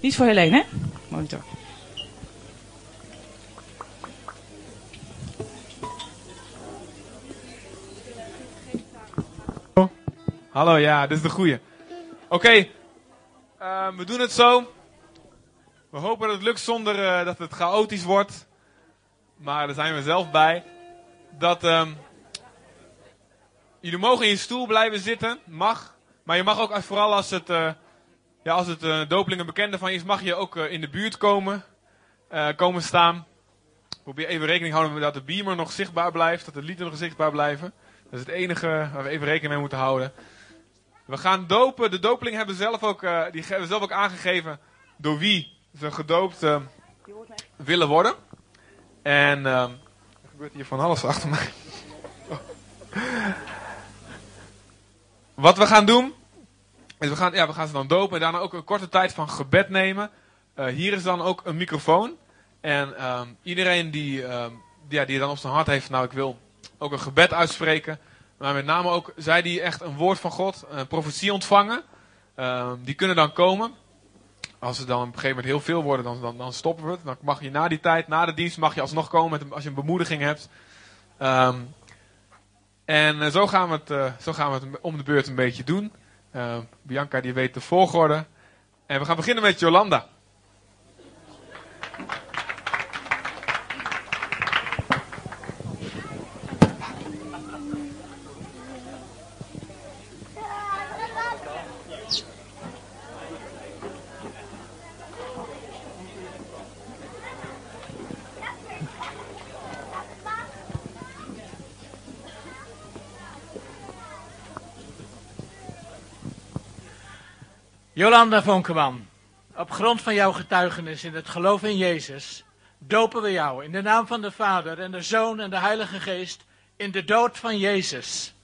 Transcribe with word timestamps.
Is 0.00 0.16
voor 0.16 0.26
Helene, 0.26 0.56
hè? 0.56 0.62
Monitor. 1.08 1.40
Hallo, 10.50 10.76
ja, 10.76 11.06
dit 11.06 11.16
is 11.16 11.22
de 11.22 11.30
goeie. 11.30 11.60
Oké, 12.28 12.68
ehm, 13.58 13.96
we 13.96 14.04
doen 14.04 14.20
het 14.20 14.32
zo. 14.32 14.72
We 15.90 15.98
hopen 15.98 16.26
dat 16.26 16.36
het 16.36 16.44
lukt 16.44 16.60
zonder 16.60 17.04
eh, 17.04 17.24
dat 17.24 17.38
het 17.38 17.52
chaotisch 17.52 18.04
wordt. 18.04 18.46
Maar 19.36 19.66
daar 19.66 19.74
zijn 19.74 19.94
we 19.94 20.02
zelf 20.02 20.30
bij. 20.30 20.64
Dat, 21.38 21.64
ehm, 21.64 21.88
jullie 23.80 23.98
mogen 23.98 24.24
in 24.24 24.30
je 24.30 24.36
stoel 24.36 24.66
blijven 24.66 24.98
zitten, 24.98 25.38
mag. 25.44 25.96
Maar 26.22 26.36
je 26.36 26.42
mag 26.42 26.60
ook, 26.60 26.82
vooral 26.82 27.14
als 27.14 27.30
het, 27.30 27.50
eh 27.50 27.70
ja, 28.42 28.54
als 28.54 28.66
het 28.66 28.82
een 28.82 29.08
dopeling 29.08 29.40
een 29.40 29.46
bekende 29.46 29.78
van 29.78 29.90
is, 29.90 30.02
mag 30.02 30.22
je 30.22 30.34
ook 30.34 30.56
eh, 30.56 30.72
in 30.72 30.80
de 30.80 30.88
buurt 30.88 31.16
komen, 31.16 31.64
eh, 32.28 32.48
komen 32.56 32.82
staan. 32.82 33.26
Probeer 34.02 34.26
even 34.26 34.46
rekening 34.46 34.74
houden 34.74 35.00
dat 35.00 35.14
de 35.14 35.22
beamer 35.22 35.56
nog 35.56 35.72
zichtbaar 35.72 36.12
blijft, 36.12 36.44
dat 36.44 36.54
de 36.54 36.62
lieden 36.62 36.86
nog 36.86 36.96
zichtbaar 36.96 37.30
blijven. 37.30 37.72
Dat 38.04 38.12
is 38.12 38.26
het 38.26 38.28
enige 38.28 38.66
waar 38.66 39.02
we 39.02 39.08
even 39.08 39.26
rekening 39.26 39.50
mee 39.50 39.60
moeten 39.60 39.78
houden. 39.78 40.12
We 41.04 41.16
gaan 41.16 41.46
dopen. 41.46 41.90
De 41.90 41.98
dopeling 41.98 42.36
hebben 42.36 42.54
zelf 42.54 42.82
ook, 42.82 43.02
eh, 43.02 43.22
die 43.30 43.44
hebben 43.46 43.68
zelf 43.68 43.82
ook 43.82 43.92
aangegeven 43.92 44.60
door 44.96 45.18
wie 45.18 45.58
ze 45.78 45.90
gedoopt 45.90 46.42
eh, 46.42 46.60
willen 47.56 47.88
worden. 47.88 48.14
En 49.02 49.44
er 49.46 49.70
gebeurt 50.30 50.52
hier 50.52 50.64
van 50.64 50.80
alles 50.80 51.04
achter 51.04 51.28
mij. 51.28 51.50
Wat 55.34 55.56
we 55.58 55.66
gaan 55.66 55.86
doen, 55.86 56.14
we 57.08 57.16
gaan, 57.16 57.32
ja, 57.32 57.46
we 57.46 57.52
gaan 57.52 57.66
ze 57.66 57.72
dan 57.72 57.86
dopen 57.86 58.14
en 58.14 58.20
daarna 58.20 58.38
ook 58.38 58.52
een 58.52 58.64
korte 58.64 58.88
tijd 58.88 59.12
van 59.12 59.28
gebed 59.28 59.68
nemen. 59.68 60.10
Eh, 60.54 60.66
hier 60.66 60.92
is 60.92 61.02
dan 61.02 61.20
ook 61.22 61.40
een 61.44 61.56
microfoon. 61.56 62.16
En 62.60 62.96
ehm, 62.96 63.28
iedereen 63.42 63.90
die, 63.90 64.26
ehm, 64.26 64.50
die, 64.88 64.98
ja, 64.98 65.04
die 65.04 65.18
dan 65.18 65.30
op 65.30 65.38
zijn 65.38 65.52
hart 65.52 65.66
heeft, 65.66 65.90
nou 65.90 66.04
ik 66.04 66.12
wil 66.12 66.38
ook 66.78 66.92
een 66.92 67.00
gebed 67.00 67.32
uitspreken. 67.32 67.98
Maar 68.38 68.54
met 68.54 68.64
name 68.64 68.90
ook 68.90 69.12
zij 69.16 69.42
die 69.42 69.60
echt 69.60 69.80
een 69.80 69.96
woord 69.96 70.18
van 70.18 70.30
God, 70.30 70.64
een 70.70 70.86
profetie 70.86 71.32
ontvangen. 71.32 71.82
ehm, 72.34 72.76
die 72.80 72.94
kunnen 72.94 73.16
dan 73.16 73.32
komen. 73.32 73.72
Als 74.58 74.78
er 74.78 74.86
dan 74.86 75.00
op 75.00 75.06
een 75.06 75.12
gegeven 75.12 75.36
moment 75.36 75.46
heel 75.46 75.60
veel 75.60 75.82
worden, 75.82 76.04
dan, 76.04 76.20
dan, 76.20 76.36
dan 76.38 76.52
stoppen 76.52 76.84
we 76.84 76.90
het. 76.90 77.04
Dan 77.04 77.16
mag 77.20 77.42
je 77.42 77.50
na 77.50 77.68
die 77.68 77.80
tijd, 77.80 78.08
na 78.08 78.26
de 78.26 78.34
dienst, 78.34 78.58
mag 78.58 78.74
je 78.74 78.80
alsnog 78.80 79.08
komen 79.08 79.30
met 79.30 79.52
als 79.52 79.62
je 79.62 79.68
een 79.68 79.74
bemoediging 79.74 80.22
hebt. 80.22 80.48
En 82.90 83.22
eh, 83.22 83.30
zo, 83.30 83.46
gaan 83.46 83.68
we 83.68 83.74
het, 83.74 83.90
eh, 83.90 84.12
zo 84.20 84.32
gaan 84.32 84.48
we 84.50 84.54
het 84.54 84.80
om 84.80 84.96
de 84.96 85.02
beurt 85.02 85.26
een 85.26 85.34
beetje 85.34 85.64
doen. 85.64 85.92
Eh, 86.30 86.58
Bianca 86.82 87.20
die 87.20 87.32
weet 87.32 87.54
de 87.54 87.60
volgorde. 87.60 88.24
En 88.86 88.98
we 88.98 89.04
gaan 89.04 89.16
beginnen 89.16 89.42
met 89.42 89.60
Jolanda. 89.60 90.06
Jolanda 118.00 118.42
Vonkeman, 118.42 119.08
op 119.56 119.70
grond 119.70 120.00
van 120.00 120.14
jouw 120.14 120.32
getuigenis 120.32 121.04
in 121.04 121.14
het 121.14 121.28
geloof 121.28 121.62
in 121.62 121.76
Jezus, 121.76 122.44
dopen 122.78 123.22
we 123.22 123.32
jou 123.32 123.64
in 123.64 123.72
de 123.72 123.82
naam 123.82 124.06
van 124.06 124.20
de 124.20 124.30
Vader 124.30 124.78
en 124.78 124.90
de 124.90 125.02
Zoon 125.02 125.40
en 125.40 125.50
de 125.50 125.58
Heilige 125.58 126.00
Geest 126.00 126.44
in 126.76 126.90
de 126.90 127.04
dood 127.04 127.38
van 127.38 127.58
Jezus. 127.58 128.34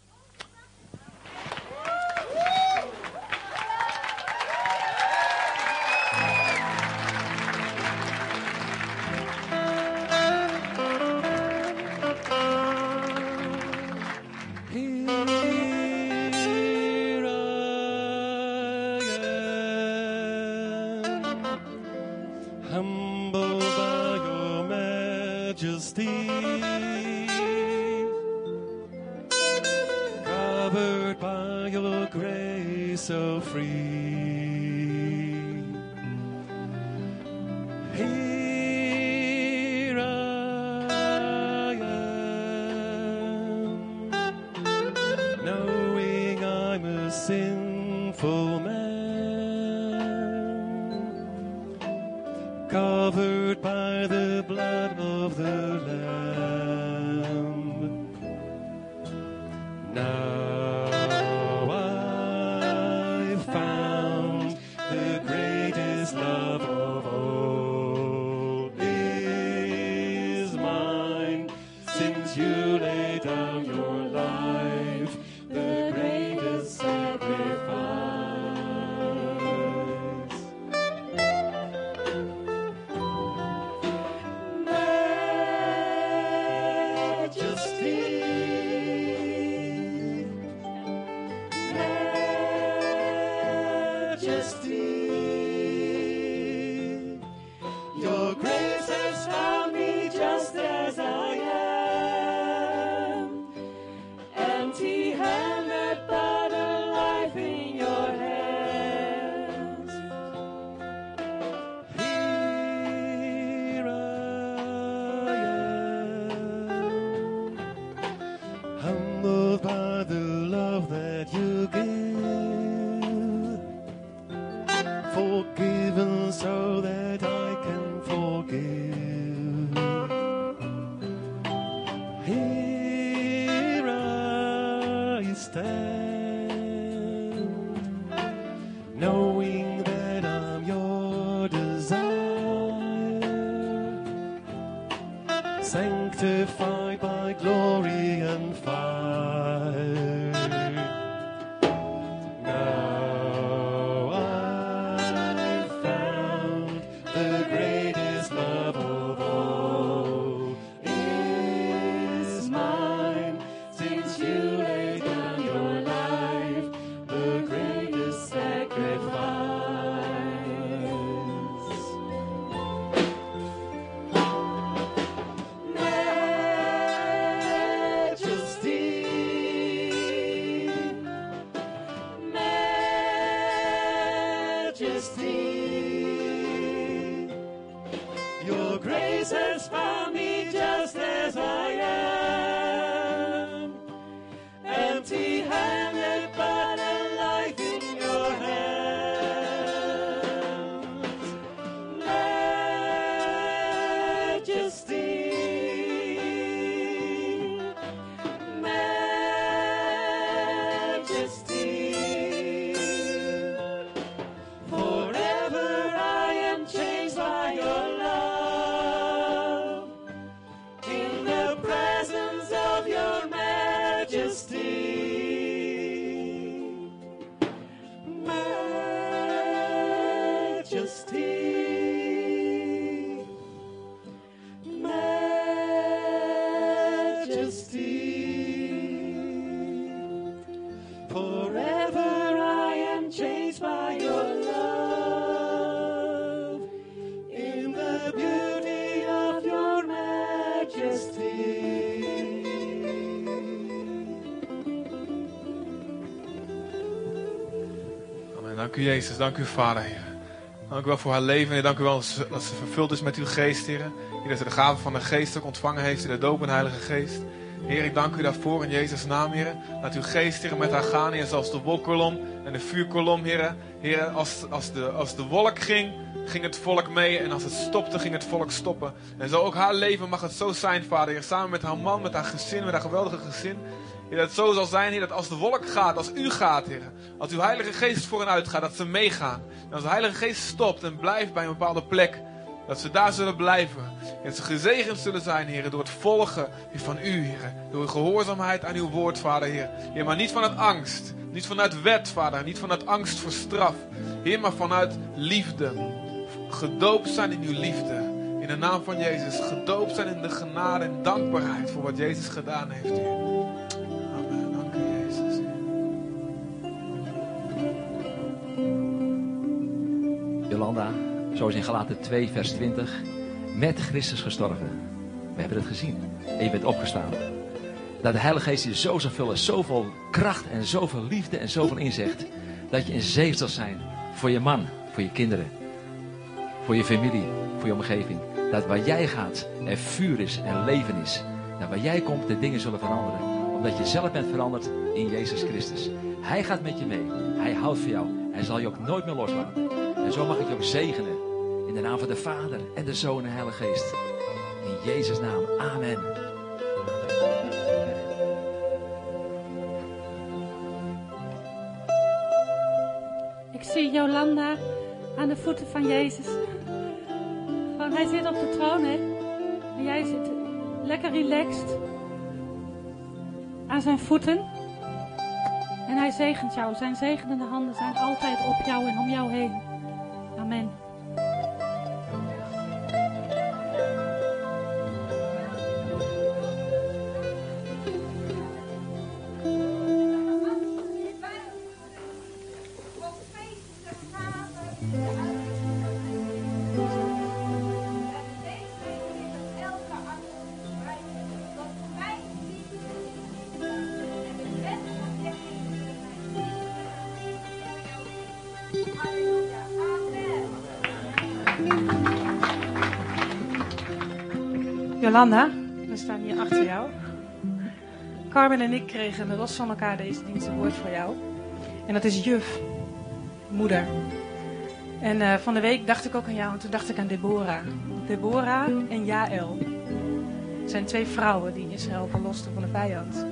U 258.76 258.82
Jezus, 258.82 259.16
dank 259.16 259.37
u 259.37 259.44
Vader, 259.44 259.82
Heer. 259.82 260.04
Dank 260.68 260.84
u 260.84 260.88
wel 260.88 260.99
voor 260.99 261.12
haar 261.12 261.20
leven, 261.20 261.52
Heer. 261.52 261.62
Dank 261.62 261.78
u 261.78 261.82
wel 261.82 261.94
dat 261.94 262.04
ze, 262.04 262.26
dat 262.30 262.42
ze 262.42 262.54
vervuld 262.54 262.90
is 262.92 263.00
met 263.02 263.16
uw 263.16 263.26
geest, 263.26 263.66
Heer. 263.66 263.80
Heer, 264.20 264.28
dat 264.28 264.38
ze 264.38 264.44
de 264.44 264.50
gave 264.50 264.82
van 264.82 264.92
de 264.92 265.00
geest 265.00 265.37
ook 265.37 265.44
ontvangen 265.44 265.82
heeft 265.82 266.04
in 266.04 266.11
de 266.11 266.18
doop 266.18 266.42
en 266.42 266.49
Heilige 266.49 266.80
Geest. 266.80 267.20
Heer, 267.66 267.84
ik 267.84 267.94
dank 267.94 268.16
u 268.16 268.23
daarvoor 268.23 268.64
in 268.64 268.70
Jezus' 268.70 269.06
naam, 269.06 269.32
Heer. 269.32 269.56
Laat 269.82 269.94
uw 269.94 270.02
geest, 270.02 270.42
Heer, 270.42 270.56
met 270.56 270.70
haar 270.70 270.82
gaan, 270.82 271.12
Heer, 271.12 271.26
zoals 271.26 271.50
de 271.50 271.58
wolkolom 271.58 272.18
en 272.44 272.52
de 272.52 272.61
vuurkolom, 272.61 273.25
Heer. 273.25 273.54
Heer, 273.80 274.04
als, 274.04 274.44
als, 274.50 274.73
de, 274.73 274.88
als 274.88 275.16
de 275.16 275.23
wolk 275.23 275.58
ging, 275.58 275.92
ging 276.26 276.44
het 276.44 276.58
volk 276.58 276.88
mee. 276.88 277.18
En 277.18 277.32
als 277.32 277.42
het 277.42 277.52
stopte, 277.52 277.99
ging 277.99 278.14
het 278.14 278.25
volk 278.25 278.50
stoppen. 278.50 278.92
En 279.18 279.28
zo 279.28 279.40
ook 279.40 279.54
haar 279.54 279.75
leven 279.75 280.08
mag 280.08 280.20
het 280.20 280.32
zo 280.32 280.52
zijn, 280.52 280.84
Vader, 280.84 281.14
Heer. 281.14 281.23
Samen 281.23 281.50
met 281.50 281.62
haar 281.62 281.78
man, 281.78 282.02
met 282.02 282.12
haar 282.12 282.25
gezin, 282.25 282.64
met 282.64 282.73
haar 282.73 282.82
geweldige 282.82 283.18
gezin. 283.30 283.56
Heer, 284.08 284.18
dat 284.18 284.26
het 284.26 284.37
zo 284.37 284.52
zal 284.52 284.66
zijn, 284.66 284.92
Heer, 284.92 285.00
dat 285.00 285.12
als 285.12 285.28
de 285.28 285.37
wolk 285.37 285.68
gaat, 285.68 285.97
als 285.97 286.11
u 286.14 286.30
gaat, 286.30 286.66
Heer. 286.66 286.92
Als 287.18 287.32
uw 287.32 287.40
Heilige 287.40 287.73
Geest 287.73 288.06
voor 288.06 288.20
hen 288.20 288.28
uitgaat, 288.28 288.61
dat 288.61 288.75
ze 288.75 288.85
meegaan. 288.85 289.42
En 289.68 289.73
als 289.73 289.82
de 289.82 289.88
Heilige 289.88 290.14
Geest 290.14 290.42
stopt 290.42 290.82
en 290.82 290.97
blijft 290.97 291.32
bij 291.32 291.44
een 291.44 291.56
bepaalde 291.58 291.82
plek, 291.82 292.20
dat 292.66 292.80
ze 292.80 292.90
daar 292.90 293.12
zullen 293.12 293.37
blijven. 293.37 293.82
En 294.00 294.25
dat 294.25 294.37
ze 294.37 294.42
gezegend 294.42 294.99
zullen 294.99 295.20
zijn, 295.20 295.47
Heer, 295.47 295.70
door 295.70 295.80
het 295.80 295.90
volgen 295.90 296.49
van 296.75 296.97
u, 297.02 297.25
Heer. 297.25 297.54
Door 297.70 297.80
uw 297.80 297.87
gehoorzaamheid 297.87 298.64
aan 298.64 298.75
uw 298.75 298.90
woord, 298.90 299.18
Vader, 299.18 299.49
Heer. 299.49 299.68
Heer, 299.73 300.04
maar 300.04 300.16
niet 300.16 300.32
vanuit 300.32 300.56
angst. 300.56 301.14
Niet 301.30 301.47
vanuit 301.47 301.82
wet, 301.82 302.09
Vader. 302.09 302.44
Niet 302.44 302.59
vanuit 302.59 302.87
angst 302.87 303.18
voor 303.18 303.32
straf. 303.32 303.75
Heer, 304.23 304.40
maar 304.40 304.52
vanuit 304.52 304.99
liefde. 305.14 305.73
Gedoopt 306.50 307.09
zijn 307.09 307.32
in 307.32 307.42
uw 307.42 307.61
liefde. 307.61 308.14
In 308.40 308.47
de 308.47 308.56
naam 308.56 308.85
van 308.85 308.99
Jezus. 308.99 309.40
Gedoopt 309.40 309.94
zijn 309.94 310.09
in 310.09 310.23
de 310.23 310.30
genade 310.30 310.85
en 310.85 311.02
dankbaarheid 311.02 311.70
voor 311.70 311.82
wat 311.82 311.97
Jezus 311.97 312.28
gedaan 312.28 312.70
heeft, 312.70 312.97
Heer. 312.97 313.25
Zoals 321.32 321.54
in 321.54 321.62
Galaten 321.62 322.00
2, 322.00 322.28
vers 322.28 322.52
20, 322.52 322.92
met 323.54 323.80
Christus 323.80 324.20
gestorven. 324.20 324.70
We 325.34 325.40
hebben 325.40 325.58
het 325.58 325.66
gezien. 325.66 325.96
En 326.38 326.44
je 326.44 326.50
bent 326.50 326.64
opgestaan. 326.64 327.11
Dat 328.02 328.12
de 328.12 328.18
Heilige 328.18 328.49
Geest 328.49 328.64
je 328.64 328.75
zo 328.75 328.99
zal 328.99 329.11
vullen, 329.11 329.38
zoveel 329.38 329.87
kracht 330.11 330.44
en 330.52 330.64
zoveel 330.64 331.04
liefde 331.04 331.38
en 331.38 331.49
zoveel 331.49 331.76
inzicht. 331.76 332.26
Dat 332.70 332.87
je 332.87 332.94
een 332.94 333.00
zee 333.00 333.34
zal 333.34 333.49
zijn 333.49 333.80
voor 334.14 334.30
je 334.30 334.40
man, 334.40 334.66
voor 334.92 335.02
je 335.02 335.11
kinderen, 335.11 335.46
voor 336.64 336.76
je 336.76 336.84
familie, 336.84 337.25
voor 337.58 337.66
je 337.66 337.75
omgeving. 337.75 338.18
Dat 338.50 338.66
waar 338.66 338.84
jij 338.84 339.06
gaat 339.06 339.49
er 339.66 339.76
vuur 339.76 340.20
is 340.20 340.40
en 340.44 340.64
leven 340.64 340.96
is. 341.02 341.23
Dat 341.58 341.68
waar 341.68 341.78
jij 341.78 342.00
komt 342.00 342.26
de 342.26 342.38
dingen 342.38 342.61
zullen 342.61 342.78
veranderen. 342.78 343.20
Omdat 343.56 343.78
je 343.78 343.87
zelf 343.87 344.12
bent 344.12 344.26
veranderd 344.30 344.70
in 344.94 345.08
Jezus 345.08 345.42
Christus. 345.42 345.88
Hij 346.20 346.44
gaat 346.44 346.62
met 346.62 346.78
je 346.78 346.87
mee. 346.87 347.06
Hij 347.37 347.52
houdt 347.52 347.78
van 347.78 347.90
jou. 347.90 348.06
Hij 348.32 348.44
zal 348.44 348.58
je 348.58 348.66
ook 348.66 348.78
nooit 348.78 349.04
meer 349.04 349.14
loslaten. 349.14 349.65
En 350.06 350.12
zo 350.12 350.26
mag 350.26 350.38
ik 350.38 350.49
je 350.49 350.54
ook 350.54 350.62
zegenen. 350.62 351.16
In 351.66 351.75
de 351.75 351.80
naam 351.80 351.99
van 351.99 352.08
de 352.08 352.16
Vader 352.16 352.61
en 352.75 352.85
de 352.85 352.94
Zoon 352.94 353.18
en 353.18 353.23
de 353.23 353.28
Heilige 353.28 353.64
Geest. 353.64 353.94
In 354.64 354.92
Jezus' 354.92 355.20
naam. 355.20 355.44
Amen. 355.58 355.99
Ik 363.52 363.62
zie 363.62 363.90
Jolanda 363.90 364.56
aan 365.18 365.28
de 365.28 365.37
voeten 365.37 365.66
van 365.66 365.87
Jezus. 365.87 366.26
Hij 367.78 368.06
zit 368.06 368.26
op 368.26 368.35
de 368.35 368.49
troon, 368.56 368.85
hè? 368.85 368.99
En 369.76 369.85
jij 369.85 370.04
zit 370.04 370.30
lekker 370.85 371.11
relaxed 371.11 371.78
aan 373.66 373.82
zijn 373.82 373.99
voeten. 373.99 374.38
En 375.88 375.97
hij 375.97 376.11
zegent 376.11 376.54
jou. 376.54 376.75
Zijn 376.75 376.97
zegenende 376.97 377.44
handen 377.44 377.75
zijn 377.75 377.97
altijd 377.97 378.38
op 378.38 378.66
jou 378.66 378.85
en 378.85 378.99
om 378.99 379.11
jou 379.11 379.30
heen. 379.30 379.65
Amen. 380.47 380.86
Jolanda, 415.16 415.50
we 415.88 415.96
staan 415.96 416.20
hier 416.20 416.38
achter 416.40 416.64
jou. 416.64 416.90
Carmen 418.28 418.61
en 418.61 418.73
ik 418.73 418.87
kregen 418.87 419.37
los 419.37 419.52
van 419.52 419.68
elkaar 419.68 419.96
deze 419.96 420.25
dienst 420.25 420.46
een 420.46 420.56
woord 420.56 420.73
voor 420.73 420.90
jou. 420.90 421.14
En 421.87 421.94
dat 421.94 422.04
is 422.04 422.25
juf, 422.25 422.61
moeder. 423.49 423.85
En 425.00 425.20
eh, 425.20 425.35
van 425.35 425.54
de 425.54 425.61
week 425.61 425.87
dacht 425.87 426.04
ik 426.04 426.14
ook 426.14 426.26
aan 426.26 426.35
jou 426.35 426.52
en 426.52 426.58
toen 426.58 426.70
dacht 426.70 426.88
ik 426.88 426.99
aan 426.99 427.06
Deborah. 427.06 427.66
Deborah 428.06 428.68
en. 428.88 429.04
Het 430.61 430.70
zijn 430.70 430.85
twee 430.85 431.06
vrouwen 431.06 431.54
die 431.54 431.73
Israël 431.73 432.08
verlosten 432.11 432.52
van 432.52 432.62
de 432.62 432.68
vijand. 432.68 433.26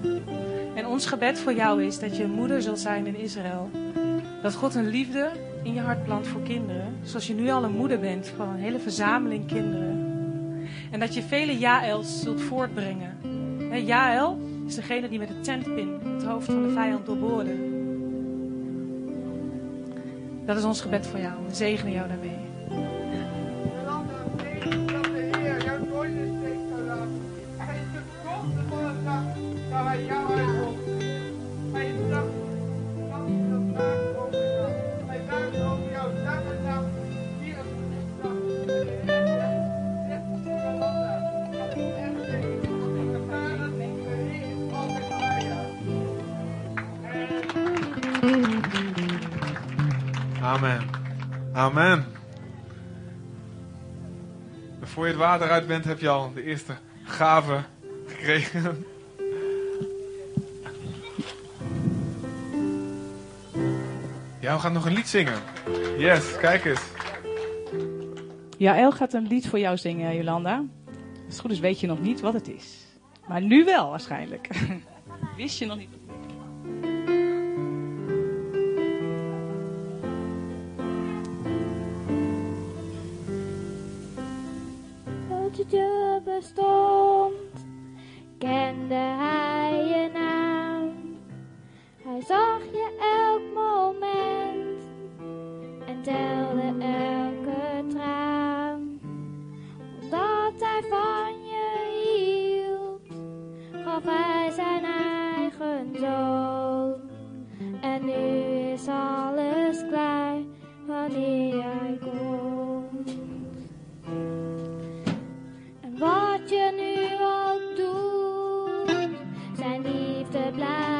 En 0.74 0.86
ons 0.86 1.06
gebed 1.06 1.38
voor 1.38 1.54
jou 1.54 1.84
is 1.84 1.98
dat 1.98 2.16
je 2.16 2.26
moeder 2.26 2.62
zult 2.62 2.80
zijn 2.80 3.06
in 3.06 3.16
Israël. 3.16 3.70
Dat 4.42 4.54
God 4.54 4.74
een 4.74 4.88
liefde 4.88 5.30
in 5.62 5.74
je 5.74 5.80
hart 5.80 6.04
plant 6.04 6.26
voor 6.26 6.42
kinderen. 6.42 6.96
Zoals 7.02 7.26
je 7.26 7.34
nu 7.34 7.50
al 7.50 7.64
een 7.64 7.76
moeder 7.76 7.98
bent 7.98 8.32
van 8.36 8.48
een 8.48 8.60
hele 8.60 8.78
verzameling 8.78 9.46
kinderen. 9.46 10.13
En 10.94 11.00
dat 11.00 11.14
je 11.14 11.22
vele 11.22 11.58
Jaëls 11.58 12.20
zult 12.20 12.40
voortbrengen. 12.40 13.16
Hè, 13.70 13.76
Jaël 13.76 14.38
is 14.66 14.74
degene 14.74 15.08
die 15.08 15.18
met 15.18 15.28
de 15.28 15.40
tentpin 15.40 15.98
het 16.04 16.24
hoofd 16.24 16.46
van 16.46 16.62
de 16.62 16.70
vijand 16.70 17.06
doorboorde. 17.06 17.54
Dat 20.44 20.56
is 20.56 20.64
ons 20.64 20.80
gebed 20.80 21.06
voor 21.06 21.18
jou. 21.18 21.32
We 21.46 21.54
zegenen 21.54 21.92
jou 21.92 22.08
daarmee. 22.08 22.43
Voor 54.94 55.04
je 55.04 55.10
het 55.10 55.20
water 55.20 55.50
uit 55.50 55.66
bent, 55.66 55.84
heb 55.84 56.00
je 56.00 56.08
al 56.08 56.32
de 56.34 56.42
eerste 56.42 56.74
gave 57.04 57.60
gekregen. 58.06 58.86
Ja, 64.40 64.54
we 64.54 64.60
gaan 64.60 64.72
nog 64.72 64.86
een 64.86 64.92
lied 64.92 65.08
zingen. 65.08 65.38
Yes, 65.98 66.36
kijk 66.36 66.64
eens. 66.64 66.80
Ja, 68.58 68.76
El 68.76 68.92
gaat 68.92 69.12
een 69.12 69.26
lied 69.26 69.48
voor 69.48 69.58
jou 69.58 69.76
zingen, 69.76 70.16
Jolanda. 70.16 70.64
Als 70.86 71.24
het 71.26 71.40
goed 71.40 71.50
is 71.50 71.60
weet 71.60 71.80
je 71.80 71.86
nog 71.86 72.00
niet 72.00 72.20
wat 72.20 72.32
het 72.32 72.48
is. 72.48 72.86
Maar 73.28 73.42
nu 73.42 73.64
wel 73.64 73.90
waarschijnlijk. 73.90 74.48
Wist 75.36 75.58
je 75.58 75.66
nog 75.66 75.76
niet. 75.76 75.88
Liefde 120.34 120.93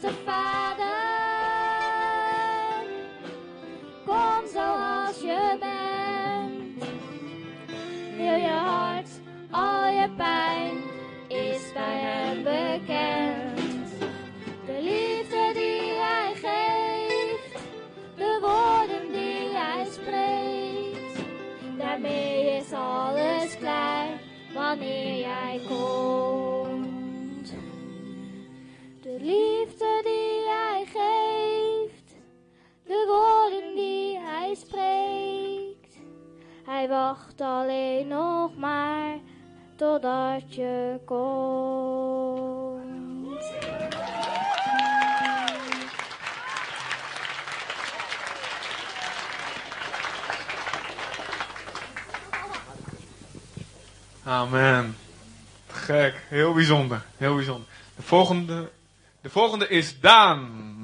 De 0.00 0.10
Vader. 0.24 0.84
Kom 4.06 4.46
zoals 4.52 5.20
je 5.20 5.56
bent. 5.60 6.84
Heel 8.16 8.36
je 8.36 8.48
hart, 8.48 9.08
al 9.50 9.86
je 9.86 10.08
pijn 10.16 10.76
is 11.28 11.72
bij 11.72 11.98
hem 12.00 12.42
bekend. 12.42 13.90
De 14.66 14.78
liefde 14.80 15.50
die 15.52 15.92
hij 15.94 16.32
geeft, 16.34 17.62
de 18.16 18.38
woorden 18.40 19.12
die 19.12 19.48
hij 19.52 19.86
spreekt. 19.90 21.20
Daarmee 21.78 22.56
is 22.56 22.72
alles 22.72 23.58
klaar 23.58 24.08
wanneer 24.54 25.18
jij 25.18 25.60
komt. 25.68 26.27
Wacht 36.88 37.40
alleen 37.40 38.08
nog 38.08 38.56
maar 38.56 39.18
totdat 39.76 40.54
je 40.54 41.00
komt. 41.04 41.38
Amen. 54.24 54.96
Gek, 55.66 56.26
heel 56.28 56.52
bijzonder, 56.54 57.02
heel 57.16 57.34
bijzonder. 57.34 57.66
De 57.96 58.02
volgende, 58.02 58.70
de 59.20 59.30
volgende 59.30 59.68
is 59.68 60.00
Daan. 60.00 60.77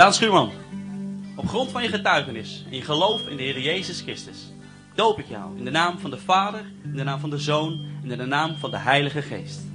Daan 0.00 0.12
Schuurman, 0.12 0.50
op 1.36 1.48
grond 1.48 1.70
van 1.70 1.82
je 1.82 1.88
getuigenis 1.88 2.64
en 2.70 2.76
je 2.76 2.82
geloof 2.82 3.26
in 3.26 3.36
de 3.36 3.42
Heer 3.42 3.60
Jezus 3.60 4.00
Christus, 4.00 4.52
doop 4.94 5.18
ik 5.18 5.28
jou 5.28 5.58
in 5.58 5.64
de 5.64 5.70
naam 5.70 5.98
van 5.98 6.10
de 6.10 6.18
Vader, 6.18 6.64
in 6.84 6.96
de 6.96 7.02
naam 7.02 7.20
van 7.20 7.30
de 7.30 7.38
Zoon 7.38 7.84
en 8.02 8.10
in 8.10 8.18
de 8.18 8.26
naam 8.26 8.56
van 8.56 8.70
de 8.70 8.76
Heilige 8.76 9.22
Geest. 9.22 9.69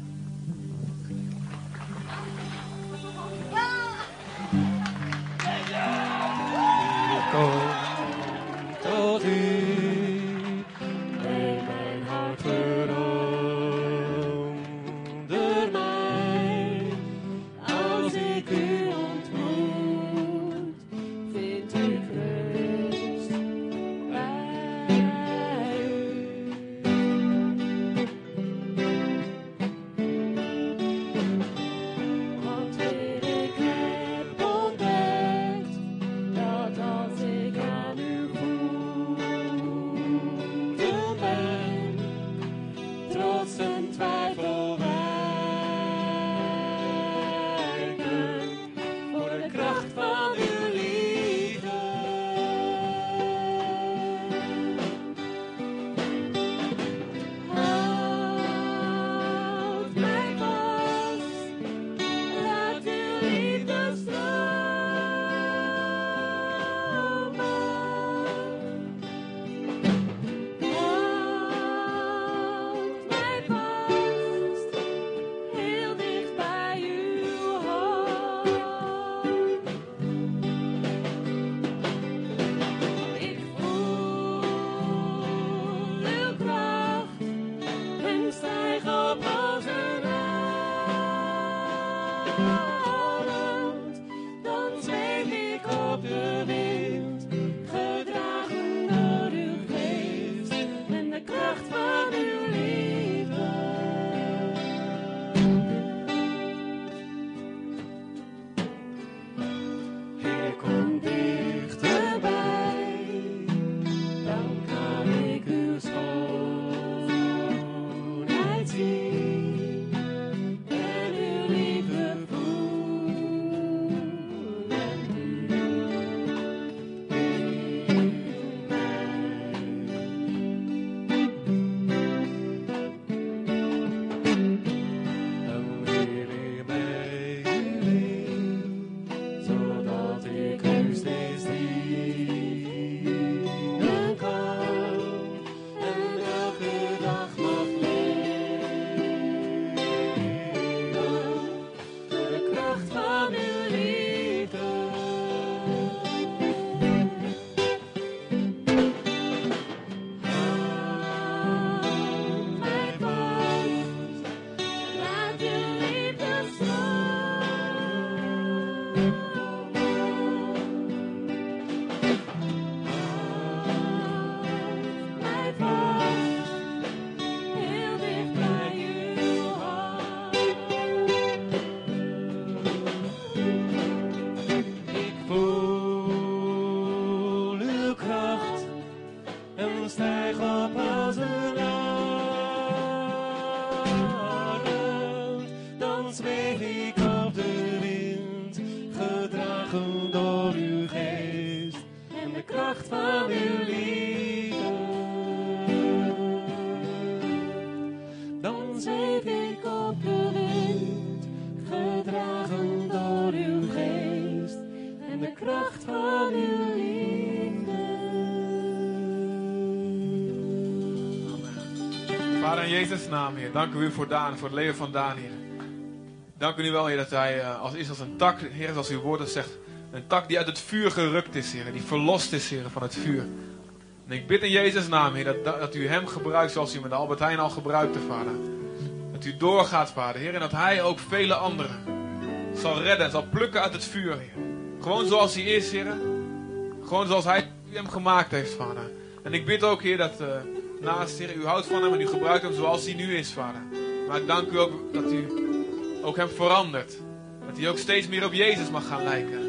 Naam, 223.16 223.36
Heer. 223.36 223.52
Dank 223.52 223.74
u 223.74 223.92
voor 223.92 224.08
Daan, 224.08 224.38
voor 224.38 224.48
het 224.48 224.58
leven 224.58 224.76
van 224.76 224.92
Daan, 224.92 225.18
Heer. 225.18 225.32
Dank 226.38 226.58
u 226.58 226.72
wel, 226.72 226.86
Heer, 226.86 226.98
dat 226.98 227.10
hij 227.10 227.42
eh, 227.42 227.62
als, 227.62 227.74
is 227.74 227.90
als 227.90 228.00
een 228.00 228.18
tak, 228.18 228.40
Heer, 228.40 228.70
zoals 228.72 228.90
uw 228.90 229.02
woord 229.02 229.20
het 229.20 229.30
zegt. 229.30 229.50
Een 229.92 230.08
tak 230.08 230.28
die 230.28 230.38
uit 230.38 230.48
het 230.48 230.60
vuur 230.60 230.92
gerukt 230.92 231.36
is, 231.36 231.54
Heer. 231.54 231.72
Die 231.72 231.82
verlost 231.82 232.34
is, 232.34 232.50
Heer, 232.50 232.70
van 232.72 232.82
het 232.82 232.96
vuur. 232.96 233.26
En 234.08 234.16
ik 234.16 234.28
bid 234.28 234.42
in 234.42 234.52
Jezus' 234.52 234.88
naam, 234.88 235.14
Heer, 235.14 235.44
dat, 235.44 235.60
dat, 235.60 235.76
u 235.76 235.88
hem 235.88 236.08
gebruikt 236.08 236.52
zoals 236.52 236.76
u 236.76 236.80
met 236.80 236.92
Albert 236.92 237.20
Heijn 237.20 237.40
al 237.40 237.50
gebruikte, 237.50 238.00
Vader. 238.00 238.34
Dat 239.12 239.26
u 239.26 239.38
doorgaat, 239.38 239.92
Vader, 239.92 240.22
Heer. 240.22 240.34
En 240.34 240.40
dat 240.40 240.52
hij 240.52 240.84
ook 240.84 241.00
vele 241.00 241.34
anderen 241.34 241.84
zal 242.56 242.82
redden 242.82 243.06
en 243.06 243.12
zal 243.12 243.26
plukken 243.30 243.62
uit 243.62 243.74
het 243.74 243.84
vuur, 243.84 244.18
Heer. 244.18 244.44
Gewoon 244.82 245.08
zoals 245.08 245.34
hij 245.34 245.44
is, 245.44 245.72
Heer. 245.72 245.94
Gewoon 246.86 247.08
zoals 247.08 247.26
hij 247.26 247.52
hem 247.70 247.90
gemaakt 247.90 248.32
heeft, 248.32 248.54
Vader. 248.54 248.90
En 249.24 249.34
ik 249.34 249.46
bid 249.46 249.64
ook, 249.64 249.82
Heer, 249.82 249.98
dat 249.98 250.22
eh, 250.22 250.28
naast, 250.86 251.18
Heer, 251.18 251.36
u 251.36 251.46
houdt 251.46 251.66
van 251.66 251.84
hem 251.84 251.94
en 251.94 252.02
u 252.02 252.08
gebruikt 252.08 252.44
hem 252.44 252.54
zoals 252.54 252.86
hij 252.86 252.94
nu 252.94 253.16
is, 253.16 253.32
Vader. 253.32 253.62
Maar 254.08 254.20
ik 254.20 254.28
dank 254.28 254.52
u 254.52 254.60
ook 254.60 254.94
dat 254.94 255.12
u 255.12 255.28
ook 256.02 256.16
hem 256.16 256.30
verandert. 256.30 256.98
Dat 257.48 257.58
hij 257.58 257.70
ook 257.70 257.78
steeds 257.78 258.08
meer 258.08 258.26
op 258.26 258.34
Jezus 258.34 258.70
mag 258.70 258.88
gaan 258.88 259.04
lijken. 259.04 259.40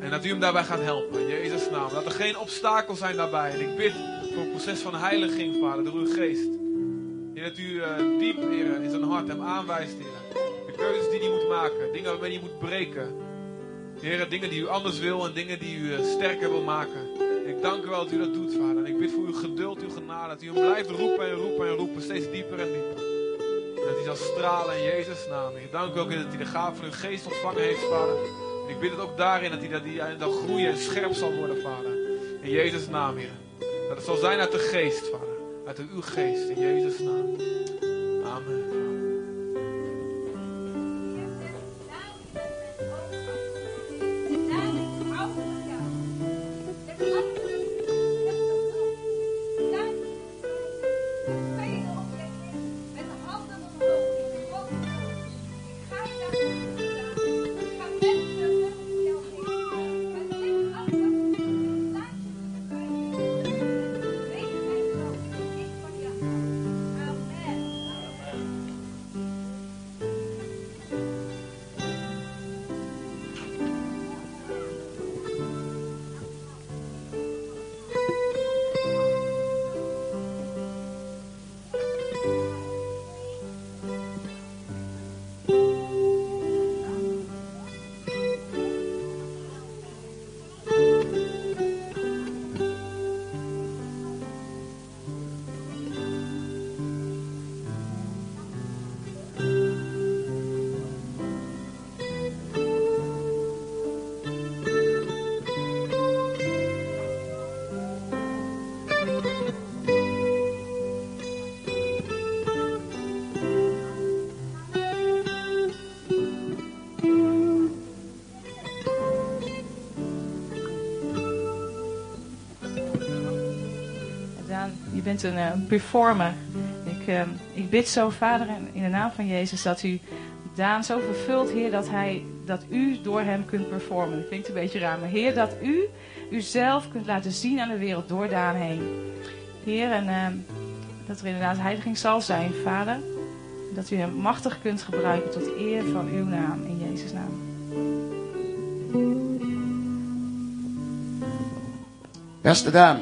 En 0.00 0.10
dat 0.10 0.24
u 0.24 0.28
hem 0.28 0.40
daarbij 0.40 0.64
gaat 0.64 0.80
helpen, 0.80 1.20
in 1.20 1.28
Jezus' 1.28 1.70
naam. 1.70 1.88
Dat 1.92 2.04
er 2.04 2.10
geen 2.10 2.38
obstakels 2.38 2.98
zijn 2.98 3.16
daarbij. 3.16 3.50
En 3.50 3.60
ik 3.60 3.76
bid 3.76 3.92
voor 4.32 4.42
een 4.42 4.50
proces 4.50 4.80
van 4.80 4.94
heiliging, 4.94 5.56
Vader, 5.60 5.84
door 5.84 5.94
uw 5.94 6.14
geest. 6.14 6.48
Heer, 7.34 7.44
dat 7.44 7.58
u 7.58 7.80
eh, 7.80 8.18
diep, 8.18 8.38
in 8.82 8.90
zijn 8.90 9.02
hart 9.02 9.28
hem 9.28 9.42
aanwijst, 9.42 9.94
Heer. 9.98 10.42
De 10.66 10.72
keuzes 10.76 11.10
die 11.10 11.20
hij 11.20 11.28
moet 11.28 11.48
maken, 11.48 11.92
dingen 11.92 12.10
waarmee 12.10 12.32
hij 12.32 12.40
moet 12.40 12.58
breken. 12.58 13.25
Heer, 14.00 14.28
dingen 14.28 14.50
die 14.50 14.60
u 14.60 14.68
anders 14.68 14.98
wil 14.98 15.24
en 15.26 15.32
dingen 15.32 15.58
die 15.58 15.78
u 15.78 15.94
eh, 15.94 16.04
sterker 16.04 16.50
wil 16.50 16.62
maken. 16.62 17.00
Ik 17.46 17.62
dank 17.62 17.84
u 17.84 17.88
wel 17.88 18.04
dat 18.04 18.12
u 18.12 18.18
dat 18.18 18.34
doet, 18.34 18.52
Vader. 18.52 18.76
En 18.76 18.86
ik 18.86 18.98
bid 18.98 19.12
voor 19.12 19.26
uw 19.26 19.32
geduld, 19.32 19.82
uw 19.82 19.90
genade. 19.90 20.28
Dat 20.28 20.42
u 20.42 20.46
hem 20.46 20.54
blijft 20.54 20.90
roepen 20.90 21.26
en 21.26 21.34
roepen 21.34 21.66
en 21.66 21.74
roepen. 21.74 22.02
Steeds 22.02 22.30
dieper 22.30 22.60
en 22.60 22.72
dieper. 22.72 23.04
En 23.76 23.84
dat 23.84 23.94
hij 23.94 24.04
zal 24.04 24.14
stralen 24.14 24.76
in 24.76 24.82
Jezus' 24.82 25.26
naam. 25.28 25.56
Ik 25.56 25.72
dank 25.72 25.94
u 25.94 25.98
ook 25.98 26.10
dat 26.10 26.28
hij 26.28 26.36
de 26.36 26.44
gave 26.44 26.76
van 26.76 26.84
uw 26.84 26.90
geest 26.92 27.26
ontvangen 27.26 27.62
heeft, 27.62 27.84
Vader. 27.84 28.16
En 28.64 28.68
ik 28.68 28.80
bid 28.80 28.90
het 28.90 29.00
ook 29.00 29.16
daarin 29.16 29.50
dat 29.50 29.60
hij, 29.60 29.68
dat 29.68 29.82
hij 29.84 30.16
dan 30.16 30.32
groeien 30.32 30.70
en 30.70 30.78
scherp 30.78 31.12
zal 31.12 31.34
worden, 31.34 31.62
Vader. 31.62 31.96
In 32.40 32.50
Jezus' 32.50 32.88
naam, 32.88 33.16
Heer. 33.16 33.36
Dat 33.88 33.96
het 33.96 34.06
zal 34.06 34.16
zijn 34.16 34.38
uit 34.38 34.52
de 34.52 34.58
geest, 34.58 35.08
Vader. 35.08 35.36
Uit 35.66 35.78
uw 35.78 36.02
geest, 36.02 36.48
in 36.48 36.60
Jezus' 36.60 36.98
naam. 36.98 37.36
Bent 125.06 125.22
een 125.22 125.36
eh, 125.36 125.52
performer. 125.68 126.32
Ik, 126.84 127.06
eh, 127.06 127.20
ik 127.54 127.70
bid 127.70 127.88
zo, 127.88 128.10
Vader, 128.10 128.46
in- 128.72 128.82
de 128.82 128.88
naam 128.88 129.10
van 129.10 129.26
Jezus, 129.26 129.62
dat 129.62 129.82
u 129.82 130.00
Daan 130.54 130.84
zo 130.84 130.98
vervult, 130.98 131.50
Heer, 131.50 131.70
dat, 131.70 131.88
hij, 131.90 132.22
dat 132.44 132.64
u 132.70 132.98
door 133.02 133.20
hem 133.20 133.44
kunt 133.44 133.68
performen. 133.68 134.16
Dat 134.18 134.28
klinkt 134.28 134.48
een 134.48 134.54
beetje 134.54 134.78
raar, 134.78 134.98
maar 134.98 135.08
Heer, 135.08 135.34
dat 135.34 135.56
u 135.62 135.80
uzelf 136.30 136.88
kunt 136.92 137.06
laten 137.06 137.32
zien 137.32 137.60
aan 137.60 137.68
de 137.68 137.78
wereld 137.78 138.08
door 138.08 138.28
Daan 138.28 138.54
heen. 138.54 138.80
Heer, 139.64 139.90
en 139.90 140.08
eh, 140.08 140.26
dat 141.06 141.20
er 141.20 141.26
inderdaad 141.26 141.58
heiliging 141.58 141.98
zal 141.98 142.20
zijn, 142.20 142.52
Vader. 142.64 142.96
Dat 143.74 143.90
u 143.90 143.96
hem 143.96 144.12
machtig 144.14 144.58
kunt 144.62 144.82
gebruiken 144.82 145.30
tot 145.30 145.56
eer 145.58 145.84
van 145.92 146.08
uw 146.08 146.24
naam, 146.24 146.62
in 146.64 146.78
Jezus' 146.90 147.12
naam. 147.12 147.34
Beste 152.40 152.70
Daan, 152.70 152.98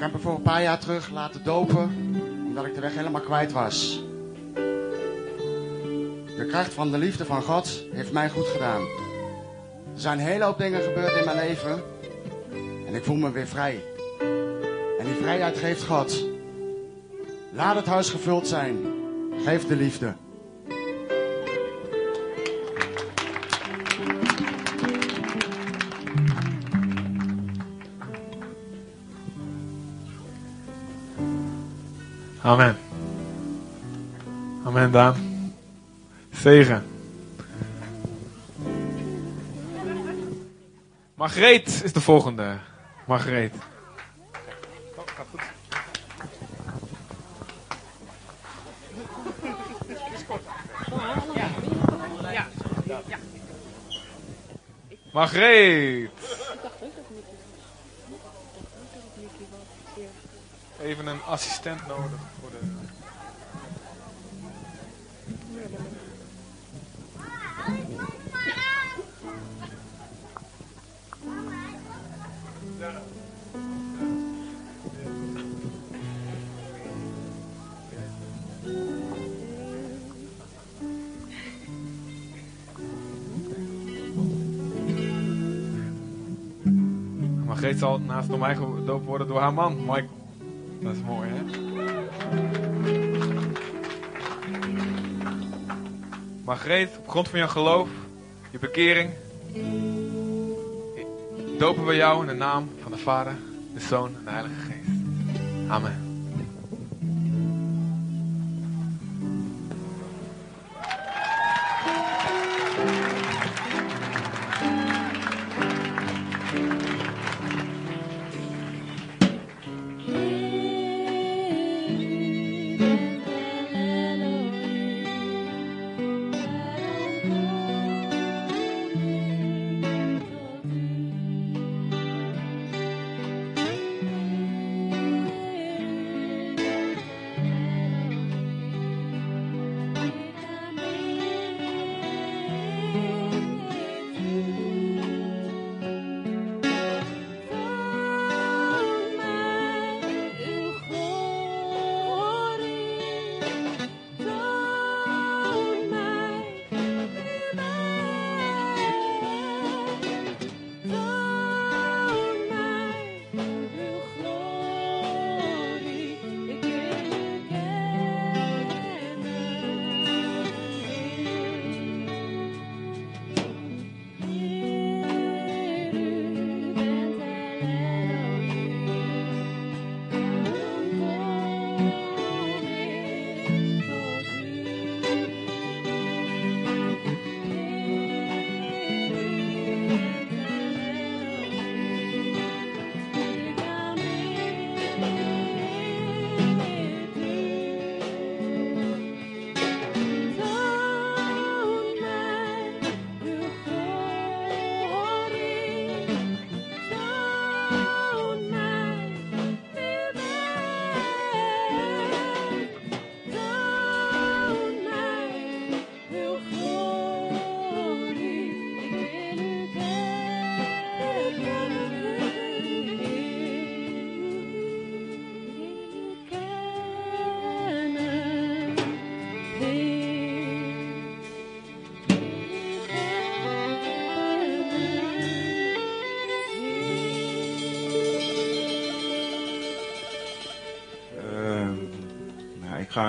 ik 0.00 0.06
heb 0.06 0.14
me 0.14 0.20
voor 0.22 0.34
een 0.34 0.42
paar 0.42 0.62
jaar 0.62 0.78
terug 0.78 1.10
laten 1.10 1.44
dopen, 1.44 2.12
omdat 2.46 2.64
ik 2.64 2.74
de 2.74 2.80
weg 2.80 2.94
helemaal 2.94 3.20
kwijt 3.20 3.52
was. 3.52 4.02
De 6.36 6.46
kracht 6.48 6.74
van 6.74 6.90
de 6.90 6.98
liefde 6.98 7.24
van 7.24 7.42
God 7.42 7.84
heeft 7.92 8.12
mij 8.12 8.30
goed 8.30 8.46
gedaan. 8.46 8.80
Er 9.94 10.00
zijn 10.00 10.18
een 10.18 10.24
hele 10.24 10.44
hoop 10.44 10.58
dingen 10.58 10.82
gebeurd 10.82 11.16
in 11.16 11.24
mijn 11.24 11.36
leven 11.36 11.82
en 12.86 12.94
ik 12.94 13.04
voel 13.04 13.16
me 13.16 13.30
weer 13.30 13.46
vrij. 13.46 13.84
En 14.98 15.04
die 15.04 15.14
vrijheid 15.14 15.58
geeft 15.58 15.84
God. 15.84 16.24
Laat 17.52 17.76
het 17.76 17.86
huis 17.86 18.10
gevuld 18.10 18.48
zijn. 18.48 18.76
Geef 19.44 19.66
de 19.66 19.76
liefde. 19.76 20.14
Amen. 32.42 32.76
Amen, 34.64 34.90
Daan. 34.90 35.14
Zegen. 36.32 36.84
Margreet 41.14 41.80
is 41.84 41.92
de 41.92 42.00
volgende. 42.00 42.58
Margreet. 43.06 43.54
Margreet. 55.12 56.39
even 60.90 61.06
een 61.06 61.22
assistent 61.22 61.86
nodig 61.86 62.20
voor 62.40 62.50
de... 62.50 62.58
Margreet 87.46 87.78
zal 87.78 87.98
naast 88.00 88.28
mij 88.28 88.54
doop 88.84 89.04
worden 89.04 89.26
door 89.26 89.40
haar 89.40 89.54
man, 89.54 89.84
Mike 89.86 90.19
dat 90.80 90.94
is 90.94 91.02
mooi, 91.02 91.30
hè? 91.32 91.42
Margreet, 96.44 96.90
op 96.98 97.08
grond 97.08 97.28
van 97.28 97.38
jouw 97.38 97.48
geloof, 97.48 97.88
je 98.50 98.58
bekering, 98.58 99.10
dopen 101.58 101.86
we 101.86 101.94
jou 101.94 102.20
in 102.20 102.26
de 102.26 102.34
naam 102.34 102.70
van 102.82 102.90
de 102.92 102.98
Vader, 102.98 103.36
de 103.74 103.80
Zoon 103.80 104.14
en 104.16 104.24
de 104.24 104.30
Heilige 104.30 104.60
Geest. 104.60 105.70
Amen. 105.70 105.99